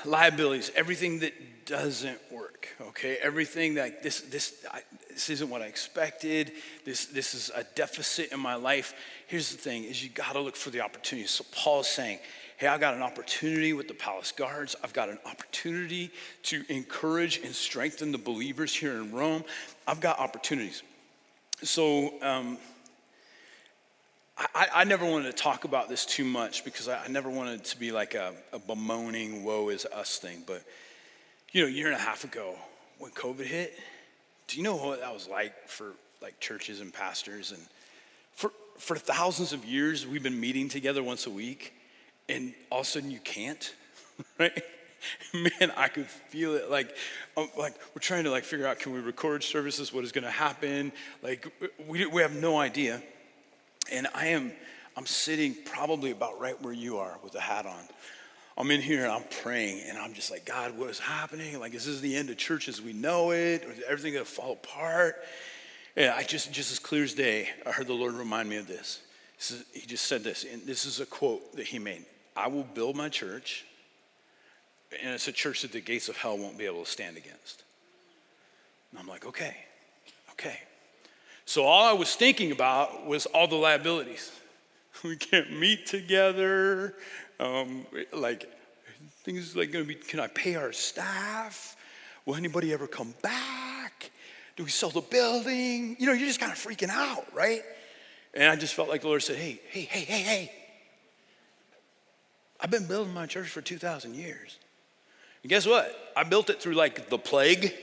liabilities, 0.04 0.72
everything 0.74 1.20
that 1.20 1.64
doesn't 1.64 2.18
work. 2.32 2.68
Okay, 2.80 3.16
everything 3.22 3.74
that 3.74 4.02
this 4.02 4.22
this 4.22 4.64
I, 4.70 4.80
this 5.08 5.30
isn't 5.30 5.48
what 5.48 5.62
I 5.62 5.66
expected. 5.66 6.52
This 6.84 7.06
this 7.06 7.34
is 7.34 7.50
a 7.54 7.62
deficit 7.76 8.32
in 8.32 8.40
my 8.40 8.56
life. 8.56 8.92
Here's 9.28 9.52
the 9.52 9.58
thing: 9.58 9.84
is 9.84 10.02
you 10.02 10.10
got 10.10 10.32
to 10.32 10.40
look 10.40 10.56
for 10.56 10.70
the 10.70 10.80
opportunities. 10.80 11.30
So 11.30 11.44
Paul 11.52 11.80
is 11.80 11.86
saying, 11.86 12.18
hey, 12.56 12.66
I 12.66 12.76
got 12.76 12.94
an 12.94 13.02
opportunity 13.02 13.72
with 13.72 13.86
the 13.86 13.94
palace 13.94 14.32
guards. 14.32 14.74
I've 14.82 14.92
got 14.92 15.08
an 15.08 15.18
opportunity 15.24 16.10
to 16.44 16.64
encourage 16.68 17.38
and 17.38 17.54
strengthen 17.54 18.10
the 18.10 18.18
believers 18.18 18.74
here 18.74 18.94
in 18.94 19.12
Rome. 19.12 19.44
I've 19.86 20.00
got 20.00 20.18
opportunities. 20.18 20.82
So. 21.62 22.20
Um, 22.20 22.58
I, 24.54 24.68
I, 24.74 24.84
never 24.84 25.04
wanted 25.04 25.26
to 25.26 25.42
talk 25.42 25.64
about 25.64 25.90
this 25.90 26.06
too 26.06 26.24
much 26.24 26.64
because 26.64 26.88
I, 26.88 27.04
I 27.04 27.08
never 27.08 27.28
wanted 27.28 27.62
to 27.64 27.78
be 27.78 27.92
like 27.92 28.14
a, 28.14 28.32
a, 28.54 28.58
bemoaning, 28.58 29.44
woe 29.44 29.68
is 29.68 29.84
us 29.84 30.18
thing. 30.18 30.44
But, 30.46 30.62
you 31.52 31.60
know, 31.60 31.68
a 31.68 31.70
year 31.70 31.88
and 31.88 31.96
a 31.96 32.00
half 32.00 32.24
ago 32.24 32.54
when 32.98 33.10
COVID 33.10 33.44
hit, 33.44 33.78
do 34.48 34.56
you 34.56 34.62
know 34.62 34.76
what 34.76 35.00
that 35.00 35.12
was 35.12 35.28
like 35.28 35.68
for 35.68 35.92
like 36.22 36.40
churches 36.40 36.80
and 36.80 36.92
pastors? 36.92 37.52
And 37.52 37.60
for, 38.32 38.50
for 38.78 38.96
thousands 38.96 39.52
of 39.52 39.66
years, 39.66 40.06
we've 40.06 40.22
been 40.22 40.40
meeting 40.40 40.70
together 40.70 41.02
once 41.02 41.26
a 41.26 41.30
week, 41.30 41.74
and 42.28 42.54
all 42.70 42.80
of 42.80 42.86
a 42.86 42.88
sudden 42.88 43.10
you 43.10 43.20
can't, 43.20 43.74
right? 44.38 44.62
Man, 45.34 45.72
I 45.76 45.88
could 45.88 46.06
feel 46.06 46.54
it. 46.54 46.70
Like, 46.70 46.96
um, 47.36 47.50
like 47.58 47.74
we're 47.94 48.00
trying 48.00 48.24
to 48.24 48.30
like 48.30 48.44
figure 48.44 48.66
out 48.66 48.78
can 48.78 48.92
we 48.92 49.00
record 49.00 49.42
services? 49.42 49.92
What 49.92 50.04
is 50.04 50.12
going 50.12 50.24
to 50.24 50.30
happen? 50.30 50.92
Like, 51.22 51.50
we, 51.86 52.06
we 52.06 52.22
have 52.22 52.34
no 52.34 52.58
idea. 52.58 53.02
And 53.90 54.06
I 54.14 54.28
am, 54.28 54.52
I'm 54.96 55.06
sitting 55.06 55.56
probably 55.64 56.10
about 56.10 56.40
right 56.40 56.60
where 56.62 56.72
you 56.72 56.98
are 56.98 57.18
with 57.22 57.34
a 57.34 57.40
hat 57.40 57.66
on. 57.66 57.82
I'm 58.56 58.70
in 58.70 58.82
here 58.82 59.04
and 59.04 59.12
I'm 59.12 59.24
praying 59.42 59.84
and 59.88 59.96
I'm 59.96 60.12
just 60.12 60.30
like, 60.30 60.44
God, 60.44 60.76
what 60.76 60.90
is 60.90 60.98
happening? 60.98 61.58
Like, 61.58 61.74
is 61.74 61.86
this 61.86 62.00
the 62.00 62.14
end 62.14 62.30
of 62.30 62.36
church 62.36 62.68
as 62.68 62.82
we 62.82 62.92
know 62.92 63.30
it? 63.30 63.64
Or 63.64 63.70
is 63.70 63.82
everything 63.88 64.12
gonna 64.12 64.24
fall 64.24 64.52
apart? 64.52 65.16
And 65.96 66.10
I 66.10 66.22
just, 66.22 66.52
just 66.52 66.70
as 66.70 66.78
clear 66.78 67.04
as 67.04 67.14
day, 67.14 67.48
I 67.66 67.70
heard 67.70 67.86
the 67.86 67.94
Lord 67.94 68.14
remind 68.14 68.48
me 68.48 68.56
of 68.56 68.66
this. 68.66 69.00
this 69.38 69.50
is, 69.50 69.64
he 69.72 69.86
just 69.86 70.04
said 70.04 70.22
this, 70.22 70.44
and 70.44 70.62
this 70.66 70.84
is 70.84 71.00
a 71.00 71.06
quote 71.06 71.56
that 71.56 71.66
he 71.66 71.78
made 71.78 72.04
I 72.36 72.46
will 72.48 72.62
build 72.62 72.96
my 72.96 73.08
church, 73.08 73.64
and 75.02 75.12
it's 75.12 75.28
a 75.28 75.32
church 75.32 75.62
that 75.62 75.72
the 75.72 75.80
gates 75.80 76.08
of 76.08 76.16
hell 76.16 76.38
won't 76.38 76.56
be 76.56 76.66
able 76.66 76.84
to 76.84 76.90
stand 76.90 77.16
against. 77.16 77.64
And 78.90 79.00
I'm 79.00 79.06
like, 79.06 79.26
okay, 79.26 79.56
okay. 80.32 80.58
So 81.50 81.64
all 81.64 81.84
I 81.84 81.94
was 81.94 82.14
thinking 82.14 82.52
about 82.52 83.08
was 83.08 83.26
all 83.26 83.48
the 83.48 83.56
liabilities. 83.56 84.30
We 85.02 85.16
can't 85.16 85.58
meet 85.58 85.84
together. 85.84 86.94
Um, 87.40 87.86
like 88.12 88.48
things 89.24 89.56
like 89.56 89.72
going 89.72 89.84
to 89.84 89.88
be, 89.88 89.96
can 89.96 90.20
I 90.20 90.28
pay 90.28 90.54
our 90.54 90.72
staff? 90.72 91.74
Will 92.24 92.36
anybody 92.36 92.72
ever 92.72 92.86
come 92.86 93.14
back? 93.20 94.12
Do 94.54 94.62
we 94.62 94.70
sell 94.70 94.90
the 94.90 95.00
building? 95.00 95.96
You 95.98 96.06
know, 96.06 96.12
you're 96.12 96.28
just 96.28 96.38
kind 96.38 96.52
of 96.52 96.58
freaking 96.58 96.90
out, 96.90 97.24
right? 97.34 97.62
And 98.32 98.48
I 98.48 98.54
just 98.54 98.74
felt 98.74 98.88
like 98.88 99.00
the 99.00 99.08
Lord 99.08 99.22
said, 99.24 99.36
hey, 99.36 99.60
hey, 99.70 99.88
hey, 99.90 100.04
hey, 100.04 100.22
hey. 100.22 100.52
I've 102.60 102.70
been 102.70 102.86
building 102.86 103.12
my 103.12 103.26
church 103.26 103.48
for 103.48 103.60
2,000 103.60 104.14
years. 104.14 104.56
And 105.42 105.50
guess 105.50 105.66
what? 105.66 106.12
I 106.16 106.22
built 106.22 106.48
it 106.48 106.62
through 106.62 106.74
like 106.74 107.08
the 107.08 107.18
plague 107.18 107.74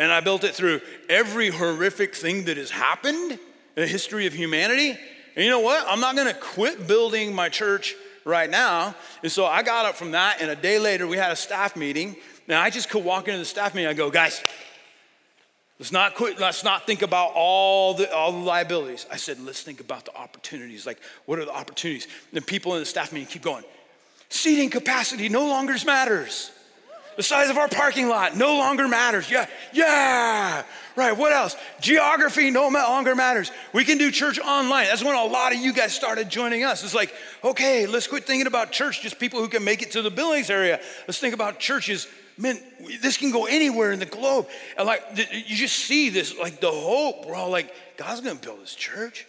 and 0.00 0.10
I 0.10 0.20
built 0.20 0.44
it 0.44 0.54
through 0.54 0.80
every 1.10 1.50
horrific 1.50 2.14
thing 2.14 2.46
that 2.46 2.56
has 2.56 2.70
happened 2.70 3.32
in 3.32 3.38
the 3.76 3.86
history 3.86 4.26
of 4.26 4.32
humanity. 4.32 4.98
And 5.36 5.44
you 5.44 5.50
know 5.50 5.60
what? 5.60 5.84
I'm 5.86 6.00
not 6.00 6.16
gonna 6.16 6.32
quit 6.32 6.86
building 6.86 7.34
my 7.34 7.50
church 7.50 7.94
right 8.24 8.48
now. 8.48 8.94
And 9.22 9.30
so 9.30 9.44
I 9.44 9.62
got 9.62 9.84
up 9.84 9.94
from 9.94 10.12
that, 10.12 10.40
and 10.40 10.50
a 10.50 10.56
day 10.56 10.78
later, 10.78 11.06
we 11.06 11.18
had 11.18 11.32
a 11.32 11.36
staff 11.36 11.76
meeting. 11.76 12.16
Now 12.48 12.62
I 12.62 12.70
just 12.70 12.88
could 12.88 13.04
walk 13.04 13.28
into 13.28 13.40
the 13.40 13.44
staff 13.44 13.74
meeting. 13.74 13.90
I 13.90 13.92
go, 13.92 14.10
guys, 14.10 14.42
let's 15.78 15.92
not 15.92 16.14
quit. 16.14 16.40
Let's 16.40 16.64
not 16.64 16.86
think 16.86 17.02
about 17.02 17.32
all 17.34 17.92
the 17.92 18.10
all 18.10 18.32
the 18.32 18.38
liabilities. 18.38 19.04
I 19.12 19.16
said, 19.16 19.38
let's 19.38 19.62
think 19.62 19.80
about 19.80 20.06
the 20.06 20.16
opportunities. 20.16 20.86
Like, 20.86 20.98
what 21.26 21.38
are 21.38 21.44
the 21.44 21.52
opportunities? 21.52 22.08
And 22.32 22.46
people 22.46 22.72
in 22.72 22.80
the 22.80 22.86
staff 22.86 23.12
meeting 23.12 23.28
keep 23.28 23.42
going. 23.42 23.64
Seating 24.30 24.70
capacity 24.70 25.28
no 25.28 25.46
longer 25.46 25.76
matters. 25.84 26.52
The 27.16 27.22
size 27.22 27.50
of 27.50 27.58
our 27.58 27.68
parking 27.68 28.08
lot 28.08 28.36
no 28.36 28.56
longer 28.56 28.88
matters. 28.88 29.30
Yeah, 29.30 29.46
yeah. 29.72 30.62
Right, 30.96 31.16
what 31.16 31.32
else? 31.32 31.56
Geography 31.80 32.50
no 32.50 32.68
longer 32.68 33.14
matters. 33.14 33.50
We 33.72 33.84
can 33.84 33.98
do 33.98 34.10
church 34.10 34.38
online. 34.38 34.86
That's 34.86 35.04
when 35.04 35.14
a 35.14 35.24
lot 35.24 35.52
of 35.52 35.58
you 35.58 35.72
guys 35.72 35.92
started 35.92 36.28
joining 36.28 36.64
us. 36.64 36.84
It's 36.84 36.94
like, 36.94 37.14
okay, 37.44 37.86
let's 37.86 38.06
quit 38.06 38.26
thinking 38.26 38.46
about 38.46 38.72
church, 38.72 39.02
just 39.02 39.18
people 39.18 39.40
who 39.40 39.48
can 39.48 39.64
make 39.64 39.82
it 39.82 39.92
to 39.92 40.02
the 40.02 40.10
Billings 40.10 40.50
area. 40.50 40.80
Let's 41.06 41.18
think 41.18 41.34
about 41.34 41.58
churches. 41.58 42.06
Man, 42.36 42.58
this 43.00 43.16
can 43.16 43.32
go 43.32 43.46
anywhere 43.46 43.92
in 43.92 43.98
the 43.98 44.06
globe. 44.06 44.48
And 44.76 44.86
like, 44.86 45.02
you 45.16 45.56
just 45.56 45.78
see 45.78 46.10
this, 46.10 46.36
like 46.38 46.60
the 46.60 46.70
hope. 46.70 47.26
We're 47.26 47.34
all 47.34 47.50
like, 47.50 47.74
God's 47.96 48.20
gonna 48.20 48.34
build 48.34 48.62
this 48.62 48.74
church. 48.74 49.26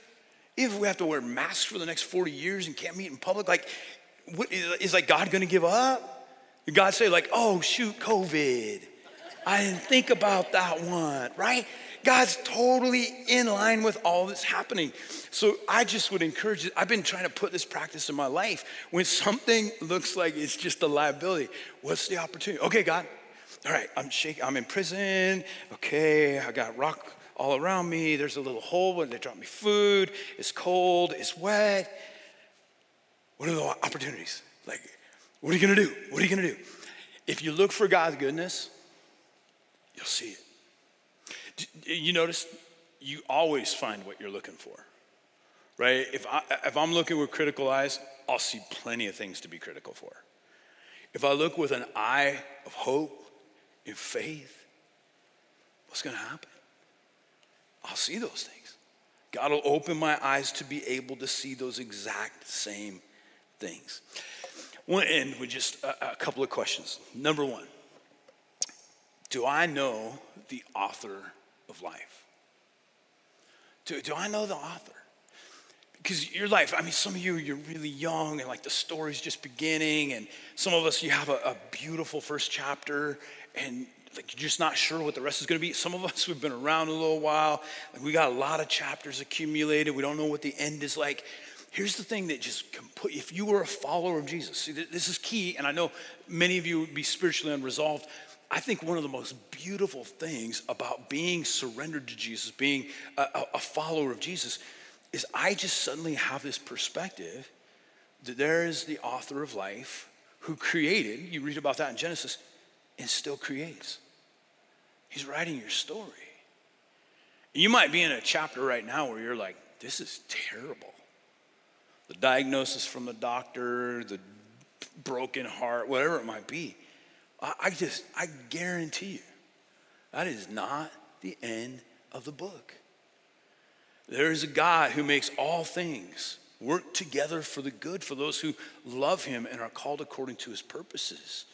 Even 0.57 0.75
if 0.75 0.81
we 0.81 0.87
have 0.87 0.97
to 0.97 1.05
wear 1.05 1.21
masks 1.21 1.63
for 1.63 1.77
the 1.77 1.85
next 1.85 2.03
40 2.03 2.31
years 2.31 2.67
and 2.67 2.75
can't 2.75 2.95
meet 2.95 3.11
in 3.11 3.17
public, 3.17 3.47
like, 3.47 3.67
what, 4.35 4.51
is 4.51 4.93
like 4.93 5.07
God 5.07 5.29
gonna 5.31 5.45
give 5.45 5.65
up? 5.65 6.20
God 6.73 6.93
say, 6.93 7.09
like, 7.09 7.29
oh, 7.33 7.61
shoot, 7.61 7.99
COVID. 7.99 8.81
I 9.45 9.63
didn't 9.63 9.81
think 9.81 10.09
about 10.09 10.51
that 10.51 10.81
one, 10.83 11.31
right? 11.35 11.65
God's 12.03 12.37
totally 12.43 13.07
in 13.27 13.47
line 13.47 13.83
with 13.83 13.97
all 14.03 14.27
that's 14.27 14.43
happening. 14.43 14.91
So 15.29 15.55
I 15.67 15.83
just 15.83 16.11
would 16.11 16.21
encourage 16.21 16.63
you. 16.63 16.71
I've 16.75 16.87
been 16.87 17.03
trying 17.03 17.23
to 17.23 17.29
put 17.29 17.51
this 17.51 17.65
practice 17.65 18.09
in 18.09 18.15
my 18.15 18.27
life. 18.27 18.65
When 18.91 19.05
something 19.05 19.71
looks 19.81 20.15
like 20.15 20.35
it's 20.37 20.55
just 20.55 20.81
a 20.83 20.87
liability, 20.87 21.49
what's 21.81 22.07
the 22.07 22.17
opportunity? 22.17 22.63
Okay, 22.63 22.83
God, 22.83 23.05
all 23.65 23.71
right, 23.71 23.89
I'm 23.95 24.09
shaking, 24.09 24.43
I'm 24.43 24.57
in 24.57 24.65
prison. 24.65 25.43
Okay, 25.73 26.39
I 26.39 26.51
got 26.51 26.77
rock 26.77 27.13
all 27.35 27.55
around 27.55 27.89
me. 27.89 28.15
There's 28.15 28.37
a 28.37 28.41
little 28.41 28.61
hole 28.61 28.95
where 28.95 29.05
they 29.05 29.17
drop 29.17 29.37
me 29.37 29.45
food. 29.45 30.11
It's 30.37 30.51
cold, 30.51 31.13
it's 31.15 31.37
wet. 31.37 31.91
What 33.37 33.49
are 33.49 33.55
the 33.55 33.75
opportunities? 33.83 34.41
Like, 34.67 34.81
what 35.41 35.51
are 35.51 35.57
you 35.57 35.61
gonna 35.61 35.75
do? 35.75 35.93
What 36.09 36.21
are 36.21 36.25
you 36.25 36.29
gonna 36.29 36.47
do? 36.47 36.57
If 37.27 37.43
you 37.43 37.51
look 37.51 37.71
for 37.71 37.87
God's 37.87 38.15
goodness, 38.15 38.69
you'll 39.95 40.05
see 40.05 40.35
it. 41.57 41.67
You 41.85 42.13
notice 42.13 42.47
you 42.99 43.21
always 43.29 43.73
find 43.73 44.05
what 44.05 44.19
you're 44.19 44.29
looking 44.29 44.53
for, 44.53 44.77
right? 45.77 46.05
If, 46.13 46.25
I, 46.27 46.41
if 46.65 46.77
I'm 46.77 46.93
looking 46.93 47.19
with 47.19 47.31
critical 47.31 47.69
eyes, 47.69 47.99
I'll 48.29 48.39
see 48.39 48.61
plenty 48.69 49.07
of 49.07 49.15
things 49.15 49.41
to 49.41 49.47
be 49.47 49.57
critical 49.57 49.93
for. 49.93 50.11
If 51.13 51.25
I 51.25 51.33
look 51.33 51.57
with 51.57 51.71
an 51.71 51.85
eye 51.95 52.39
of 52.65 52.73
hope 52.73 53.25
and 53.85 53.97
faith, 53.97 54.65
what's 55.87 56.01
gonna 56.01 56.17
happen? 56.17 56.49
I'll 57.83 57.95
see 57.95 58.19
those 58.19 58.47
things. 58.47 58.75
God 59.31 59.51
will 59.51 59.61
open 59.63 59.97
my 59.97 60.17
eyes 60.21 60.51
to 60.53 60.63
be 60.63 60.85
able 60.85 61.15
to 61.17 61.27
see 61.27 61.53
those 61.53 61.79
exact 61.79 62.47
same 62.47 63.01
things. 63.59 64.01
Want 64.91 65.07
to 65.07 65.13
end 65.13 65.35
with 65.39 65.49
just 65.49 65.81
a, 65.85 66.11
a 66.11 66.15
couple 66.17 66.43
of 66.43 66.49
questions. 66.49 66.99
Number 67.15 67.45
one, 67.45 67.63
do 69.29 69.45
I 69.45 69.65
know 69.65 70.19
the 70.49 70.63
author 70.75 71.15
of 71.69 71.81
life? 71.81 72.25
Do, 73.85 74.01
do 74.01 74.13
I 74.13 74.27
know 74.27 74.45
the 74.45 74.55
author? 74.55 74.91
Because 75.95 76.35
your 76.35 76.49
life, 76.49 76.73
I 76.77 76.81
mean, 76.81 76.91
some 76.91 77.15
of 77.15 77.21
you, 77.21 77.35
you're 77.35 77.55
really 77.55 77.87
young 77.87 78.41
and 78.41 78.49
like 78.49 78.63
the 78.63 78.69
story's 78.69 79.21
just 79.21 79.41
beginning, 79.41 80.11
and 80.11 80.27
some 80.55 80.73
of 80.73 80.85
us, 80.85 81.01
you 81.01 81.11
have 81.11 81.29
a, 81.29 81.39
a 81.45 81.55
beautiful 81.71 82.19
first 82.19 82.51
chapter, 82.51 83.17
and 83.55 83.85
like 84.17 84.33
you're 84.33 84.41
just 84.41 84.59
not 84.59 84.75
sure 84.75 85.01
what 85.01 85.15
the 85.15 85.21
rest 85.21 85.39
is 85.39 85.47
going 85.47 85.57
to 85.57 85.65
be. 85.65 85.71
Some 85.71 85.93
of 85.93 86.03
us, 86.03 86.27
we've 86.27 86.41
been 86.41 86.51
around 86.51 86.89
a 86.89 86.91
little 86.91 87.21
while, 87.21 87.61
like 87.93 88.03
we 88.03 88.11
got 88.11 88.29
a 88.29 88.35
lot 88.35 88.59
of 88.59 88.67
chapters 88.67 89.21
accumulated, 89.21 89.95
we 89.95 90.01
don't 90.01 90.17
know 90.17 90.25
what 90.25 90.41
the 90.41 90.53
end 90.57 90.83
is 90.83 90.97
like. 90.97 91.23
Here's 91.71 91.95
the 91.95 92.03
thing 92.03 92.27
that 92.27 92.41
just 92.41 92.73
can 92.73 92.83
put, 92.95 93.13
if 93.13 93.31
you 93.31 93.45
were 93.45 93.61
a 93.61 93.65
follower 93.65 94.19
of 94.19 94.25
Jesus, 94.25 94.57
see, 94.57 94.73
this 94.73 95.07
is 95.07 95.17
key, 95.17 95.55
and 95.55 95.65
I 95.65 95.71
know 95.71 95.89
many 96.27 96.57
of 96.57 96.67
you 96.67 96.81
would 96.81 96.93
be 96.93 97.01
spiritually 97.01 97.53
unresolved. 97.53 98.05
I 98.51 98.59
think 98.59 98.83
one 98.83 98.97
of 98.97 99.03
the 99.03 99.09
most 99.09 99.51
beautiful 99.51 100.03
things 100.03 100.63
about 100.67 101.09
being 101.09 101.45
surrendered 101.45 102.09
to 102.09 102.17
Jesus, 102.17 102.51
being 102.51 102.87
a, 103.17 103.45
a 103.53 103.59
follower 103.59 104.11
of 104.11 104.19
Jesus, 104.19 104.59
is 105.13 105.25
I 105.33 105.53
just 105.53 105.77
suddenly 105.77 106.15
have 106.15 106.43
this 106.43 106.57
perspective 106.57 107.49
that 108.25 108.37
there 108.37 108.65
is 108.65 108.83
the 108.83 108.99
author 108.99 109.41
of 109.41 109.55
life 109.55 110.09
who 110.41 110.57
created, 110.57 111.21
you 111.21 111.39
read 111.39 111.57
about 111.57 111.77
that 111.77 111.91
in 111.91 111.95
Genesis, 111.95 112.37
and 112.99 113.09
still 113.09 113.37
creates. 113.37 113.99
He's 115.07 115.25
writing 115.25 115.57
your 115.57 115.69
story. 115.69 116.09
You 117.53 117.69
might 117.69 117.93
be 117.93 118.01
in 118.01 118.11
a 118.11 118.19
chapter 118.19 118.61
right 118.61 118.85
now 118.85 119.09
where 119.09 119.21
you're 119.21 119.37
like, 119.37 119.55
this 119.79 120.01
is 120.01 120.19
terrible 120.27 120.93
the 122.11 122.19
diagnosis 122.19 122.85
from 122.85 123.05
the 123.05 123.13
doctor, 123.13 124.03
the 124.03 124.19
broken 125.01 125.45
heart, 125.45 125.87
whatever 125.87 126.19
it 126.19 126.25
might 126.25 126.45
be. 126.45 126.75
I, 127.39 127.69
just, 127.69 128.03
I 128.17 128.27
guarantee 128.49 129.13
you, 129.13 129.19
that 130.11 130.27
is 130.27 130.49
not 130.49 130.91
the 131.21 131.37
end 131.41 131.79
of 132.11 132.25
the 132.25 132.33
book. 132.33 132.75
There 134.09 134.29
is 134.29 134.43
a 134.43 134.47
God 134.47 134.91
who 134.91 135.03
makes 135.03 135.31
all 135.37 135.63
things 135.63 136.37
work 136.59 136.93
together 136.93 137.41
for 137.41 137.61
the 137.61 137.71
good 137.71 138.03
for 138.03 138.15
those 138.15 138.41
who 138.41 138.53
love 138.85 139.23
him 139.23 139.47
and 139.49 139.61
are 139.61 139.69
called 139.69 140.01
according 140.01 140.35
to 140.35 140.51
his 140.51 140.61
purposes. 140.61 141.45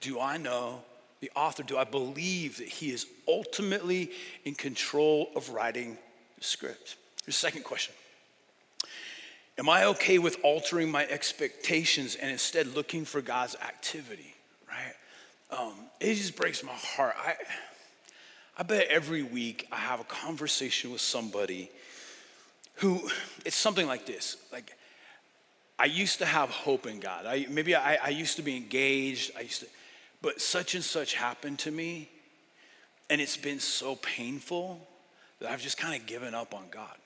Do 0.00 0.20
I 0.20 0.36
know 0.36 0.82
the 1.20 1.30
author? 1.34 1.64
Do 1.64 1.76
I 1.76 1.84
believe 1.84 2.58
that 2.58 2.68
he 2.68 2.90
is 2.90 3.06
ultimately 3.26 4.12
in 4.44 4.54
control 4.54 5.30
of 5.34 5.50
writing 5.50 5.98
the 6.38 6.44
script? 6.44 6.96
The 7.26 7.32
second 7.32 7.64
question 7.64 7.94
Am 9.56 9.68
I 9.68 9.84
okay 9.84 10.18
with 10.18 10.38
altering 10.42 10.90
my 10.90 11.06
expectations 11.06 12.16
and 12.16 12.30
instead 12.30 12.74
looking 12.74 13.04
for 13.04 13.20
God's 13.20 13.54
activity, 13.56 14.34
right? 14.68 14.94
Um, 15.56 15.74
it 16.00 16.14
just 16.14 16.34
breaks 16.36 16.64
my 16.64 16.72
heart. 16.72 17.14
I, 17.16 17.34
I 18.58 18.62
bet 18.64 18.88
every 18.88 19.22
week 19.22 19.68
I 19.70 19.76
have 19.76 20.00
a 20.00 20.04
conversation 20.04 20.90
with 20.90 21.00
somebody 21.00 21.70
who, 22.76 23.08
it's 23.44 23.54
something 23.54 23.86
like 23.86 24.06
this. 24.06 24.36
Like, 24.52 24.76
I 25.78 25.84
used 25.84 26.18
to 26.18 26.26
have 26.26 26.50
hope 26.50 26.86
in 26.86 26.98
God. 26.98 27.26
I, 27.26 27.46
maybe 27.48 27.76
I, 27.76 27.96
I 27.96 28.08
used 28.08 28.36
to 28.36 28.42
be 28.42 28.56
engaged. 28.56 29.32
I 29.36 29.42
used 29.42 29.60
to, 29.60 29.66
but 30.20 30.40
such 30.40 30.74
and 30.74 30.82
such 30.82 31.14
happened 31.14 31.60
to 31.60 31.70
me, 31.70 32.08
and 33.08 33.20
it's 33.20 33.36
been 33.36 33.60
so 33.60 33.94
painful 33.96 34.80
that 35.38 35.50
I've 35.50 35.60
just 35.60 35.76
kind 35.76 36.00
of 36.00 36.06
given 36.06 36.34
up 36.34 36.54
on 36.54 36.64
God 36.70 36.96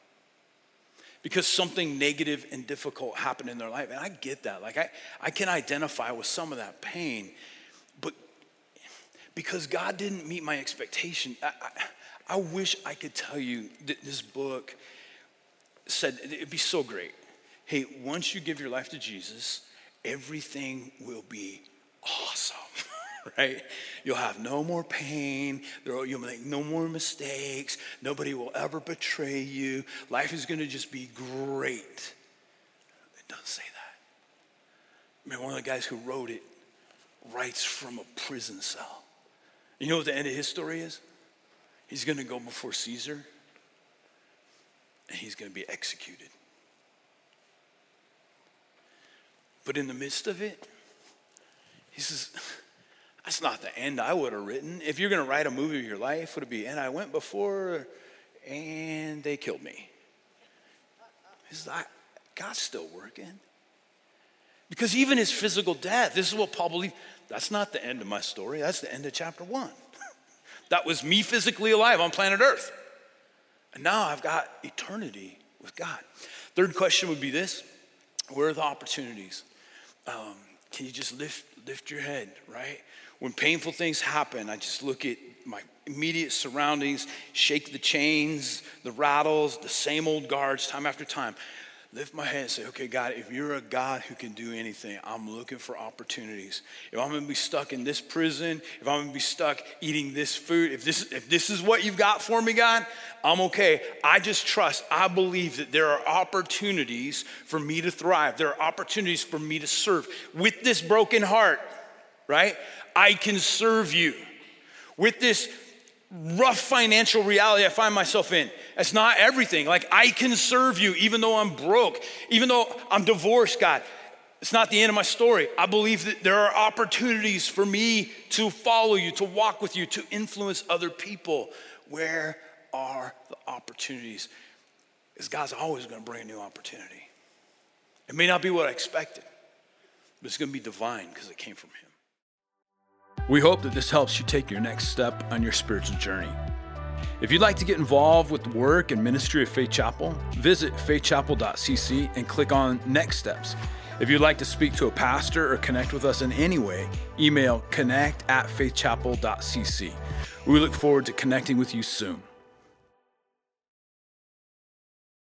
because 1.23 1.47
something 1.47 1.99
negative 1.99 2.47
and 2.53 2.67
difficult 2.67 3.17
happened 3.17 3.51
in 3.51 3.59
their 3.59 3.71
life. 3.71 3.91
And 3.91 3.99
I 3.99 4.09
get 4.09 4.45
that. 4.45 4.63
Like, 4.63 4.77
I, 4.77 4.91
I 5.21 5.31
can 5.31 5.49
identify 5.49 6.11
with 6.11 6.27
some 6.27 6.53
of 6.53 6.59
that 6.59 6.81
pain. 6.81 7.31
But 8.01 8.15
because 9.35 9.67
God 9.67 9.97
didn't 9.97 10.27
meet 10.27 10.43
my 10.43 10.59
expectation, 10.59 11.37
I, 11.43 11.47
I, 11.47 12.35
I 12.35 12.37
wish 12.37 12.77
I 12.85 12.95
could 12.95 13.15
tell 13.15 13.39
you 13.39 13.69
that 13.87 14.03
this 14.03 14.23
book 14.23 14.77
said 15.87 16.19
it'd 16.23 16.51
be 16.51 16.57
so 16.57 16.83
great. 16.83 17.15
Hey, 17.65 17.85
once 18.03 18.35
you 18.35 18.41
give 18.41 18.61
your 18.61 18.69
life 18.69 18.91
to 18.91 18.99
Jesus, 18.99 19.63
everything 20.05 20.93
will 21.01 21.25
be 21.29 21.63
awesome. 22.03 22.57
right? 23.39 23.63
You'll 24.05 24.17
have 24.17 24.39
no 24.39 24.63
more 24.65 24.85
pain. 24.85 25.63
You'll 25.85 26.21
make 26.21 26.45
no 26.45 26.63
more 26.63 26.89
mistakes. 26.89 27.79
Nobody 28.03 28.35
will 28.35 28.53
ever 28.55 28.81
betray 28.81 29.41
you. 29.41 29.85
Life 30.11 30.33
is 30.33 30.47
going 30.47 30.61
to 30.61 30.67
just 30.67 30.91
be 30.91 31.11
great. 31.15 32.15
It 33.19 33.29
doesn't 33.29 33.47
say 33.47 33.63
that. 33.75 35.27
I 35.27 35.37
mean, 35.37 35.45
one 35.45 35.57
of 35.57 35.63
the 35.63 35.69
guys 35.69 35.85
who 35.85 35.97
wrote 35.97 36.31
it 36.31 36.43
writes 37.33 37.65
from 37.65 37.99
a 37.99 38.05
prison 38.17 38.61
cell. 38.61 39.03
You 39.79 39.89
know 39.89 39.97
what 39.97 40.07
the 40.07 40.17
end 40.17 40.27
of 40.27 40.35
his 40.35 40.49
story 40.49 40.81
is? 40.81 41.01
He's 41.87 42.05
going 42.05 42.19
to 42.19 42.25
go 42.25 42.39
before 42.41 42.73
Caesar 42.73 43.25
and 45.09 45.19
he's 45.19 45.35
going 45.35 45.51
to 45.51 45.55
be 45.55 45.69
executed. 45.69 46.29
But 49.65 49.77
in 49.77 49.87
the 49.87 49.95
midst 49.95 50.27
of 50.27 50.41
it, 50.41 50.67
he 51.91 52.01
says, 52.01 52.31
that's 53.25 53.43
not 53.43 53.61
the 53.61 53.77
end 53.79 54.01
I 54.01 54.13
would 54.13 54.33
have 54.33 54.47
written. 54.47 54.81
If 54.85 54.99
you're 54.99 55.11
going 55.11 55.23
to 55.23 55.29
write 55.29 55.47
a 55.47 55.51
movie 55.51 55.79
of 55.79 55.85
your 55.85 55.99
life, 55.99 56.35
would 56.35 56.45
it 56.45 56.51
be, 56.51 56.67
and 56.67 56.81
I 56.81 56.89
went 56.89 57.13
before 57.13 57.87
and 58.49 59.23
they 59.23 59.37
killed 59.37 59.63
me? 59.63 59.89
Is 61.51 61.69
God's 62.35 62.59
still 62.59 62.87
working. 62.95 63.41
Because 64.71 64.95
even 64.95 65.19
his 65.19 65.33
physical 65.33 65.75
death, 65.75 66.15
this 66.15 66.29
is 66.29 66.35
what 66.35 66.53
Paul 66.53 66.69
believed, 66.69 66.95
that's 67.29 67.51
not 67.51 67.73
the 67.73 67.85
end 67.85 68.01
of 68.01 68.07
my 68.07 68.21
story. 68.21 68.61
That's 68.61 68.81
the 68.81 68.93
end 68.93 69.07
of 69.07 69.13
chapter 69.13 69.45
one. 69.45 69.71
that 70.69 70.87
was 70.87 71.03
me 71.03 71.23
physically 71.23 71.73
alive 71.73 72.01
on 72.01 72.11
planet 72.11 72.41
Earth. 72.41 72.71
And 73.75 73.83
now 73.83 74.07
I've 74.07 74.23
got 74.23 74.49
eternity 74.63 75.39
with 75.61 75.75
God. 75.75 75.99
Third 76.55 76.75
question 76.75 77.09
would 77.09 77.21
be 77.21 77.31
this 77.31 77.63
Where 78.31 78.49
are 78.49 78.53
the 78.53 78.63
opportunities? 78.63 79.43
Um, 80.07 80.35
can 80.71 80.87
you 80.87 80.93
just 80.93 81.19
lift, 81.19 81.45
lift 81.67 81.91
your 81.91 82.01
head, 82.01 82.31
right? 82.47 82.81
When 83.19 83.33
painful 83.33 83.73
things 83.73 84.01
happen, 84.01 84.49
I 84.49 84.57
just 84.57 84.83
look 84.83 85.05
at 85.05 85.17
my 85.45 85.61
immediate 85.87 86.33
surroundings, 86.33 87.07
shake 87.33 87.73
the 87.73 87.79
chains, 87.79 88.63
the 88.85 88.93
rattles, 88.93 89.59
the 89.59 89.69
same 89.69 90.07
old 90.07 90.29
guards, 90.29 90.69
time 90.69 90.87
after 90.87 91.05
time. 91.05 91.35
Lift 91.95 92.13
my 92.13 92.25
head 92.27 92.43
and 92.43 92.51
say, 92.51 92.67
okay, 92.67 92.87
God, 92.87 93.15
if 93.17 93.33
you're 93.33 93.55
a 93.55 93.63
God 93.63 94.03
who 94.03 94.15
can 94.15 94.33
do 94.33 94.53
anything, 94.53 94.99
I'm 95.05 95.31
looking 95.31 95.57
for 95.57 95.79
opportunities. 95.79 96.61
If 96.93 96.99
I'm 96.99 97.09
gonna 97.09 97.27
be 97.27 97.33
stuck 97.33 97.73
in 97.73 97.83
this 97.83 97.99
prison, 97.99 98.61
if 98.79 98.87
I'm 98.87 99.01
gonna 99.01 99.13
be 99.13 99.21
stuck 99.21 99.63
eating 99.81 100.13
this 100.13 100.37
food, 100.37 100.73
if 100.73 100.85
this, 100.85 101.11
if 101.13 101.31
this 101.31 101.49
is 101.49 101.63
what 101.63 101.83
you've 101.83 101.97
got 101.97 102.21
for 102.21 102.43
me, 102.43 102.53
God, 102.53 102.87
I'm 103.25 103.41
okay. 103.41 103.81
I 104.05 104.21
just 104.21 104.47
trust, 104.47 104.85
I 104.91 105.09
believe 105.09 105.57
that 105.57 105.73
there 105.73 105.89
are 105.89 106.07
opportunities 106.07 107.23
for 107.47 107.59
me 107.59 107.81
to 107.81 107.91
thrive. 107.91 108.37
There 108.37 108.49
are 108.55 108.61
opportunities 108.61 109.25
for 109.25 109.39
me 109.39 109.59
to 109.59 109.67
serve. 109.67 110.07
With 110.35 110.63
this 110.63 110.83
broken 110.83 111.23
heart, 111.23 111.59
right? 112.29 112.55
I 112.95 113.15
can 113.15 113.39
serve 113.39 113.93
you. 113.93 114.15
With 114.97 115.19
this 115.19 115.49
rough 116.11 116.59
financial 116.59 117.23
reality 117.23 117.65
I 117.65 117.69
find 117.69 117.95
myself 117.95 118.33
in, 118.33 118.51
it's 118.77 118.93
not 118.93 119.17
everything. 119.19 119.67
Like, 119.67 119.87
I 119.91 120.11
can 120.11 120.37
serve 120.37 120.79
you 120.79 120.95
even 120.95 121.21
though 121.21 121.37
I'm 121.37 121.55
broke, 121.55 122.01
even 122.31 122.49
though 122.49 122.67
I'm 122.91 123.05
divorced, 123.05 123.59
God. 123.59 123.83
It's 124.41 124.53
not 124.53 124.71
the 124.71 124.81
end 124.81 124.91
of 124.91 124.95
my 124.95 125.03
story. 125.03 125.49
I 125.59 125.67
believe 125.67 126.05
that 126.05 126.23
there 126.23 126.39
are 126.39 126.55
opportunities 126.55 127.49
for 127.49 127.67
me 127.67 128.13
to 128.31 128.51
follow 128.51 128.95
you, 128.95 129.11
to 129.13 129.25
walk 129.25 129.61
with 129.61 129.75
you, 129.75 129.85
to 129.87 130.05
influence 130.13 130.63
other 130.71 130.91
people. 130.91 131.51
Where 131.89 132.37
are 132.73 133.15
the 133.31 133.37
opportunities? 133.49 134.29
Because 135.15 135.29
God's 135.29 135.53
always 135.53 135.87
going 135.87 136.01
to 136.01 136.05
bring 136.09 136.23
a 136.23 136.25
new 136.25 136.39
opportunity. 136.39 137.03
It 138.09 138.15
may 138.15 138.29
not 138.29 138.41
be 138.41 138.51
what 138.51 138.67
I 138.67 138.71
expected, 138.71 139.25
but 140.23 140.27
it's 140.29 140.37
going 140.37 140.51
to 140.51 140.53
be 140.53 140.61
divine 140.61 141.09
because 141.13 141.29
it 141.29 141.37
came 141.37 141.57
from 141.57 141.71
Him. 141.71 141.88
We 143.29 143.41
hope 143.41 143.61
that 143.63 143.73
this 143.73 143.91
helps 143.91 144.19
you 144.19 144.25
take 144.25 144.51
your 144.51 144.61
next 144.61 144.89
step 144.89 145.23
on 145.31 145.43
your 145.43 145.53
spiritual 145.53 145.99
journey. 145.99 146.31
If 147.21 147.31
you'd 147.31 147.43
like 147.43 147.57
to 147.57 147.65
get 147.65 147.79
involved 147.79 148.31
with 148.31 148.45
the 148.45 148.51
work 148.51 148.91
and 148.91 149.03
ministry 149.05 149.43
of 149.43 149.49
Faith 149.49 149.71
Chapel, 149.71 150.17
visit 150.37 150.79
faithchapel.cc 150.81 152.11
and 152.17 152.27
click 152.27 152.53
on 152.53 152.81
Next 152.87 153.19
Steps. 153.19 153.55
If 154.01 154.09
you'd 154.09 154.21
like 154.21 154.39
to 154.39 154.45
speak 154.45 154.75
to 154.75 154.87
a 154.87 154.91
pastor 154.91 155.53
or 155.53 155.57
connect 155.59 155.93
with 155.93 156.05
us 156.05 156.23
in 156.23 156.33
any 156.33 156.59
way, 156.59 156.89
email 157.19 157.65
connect 157.71 158.25
at 158.31 158.47
faithchapel.cc. 158.47 159.93
We 160.47 160.61
look 160.61 160.73
forward 160.73 161.05
to 161.07 161.13
connecting 161.13 161.59
with 161.59 161.75
you 161.75 161.83
soon. 161.83 162.23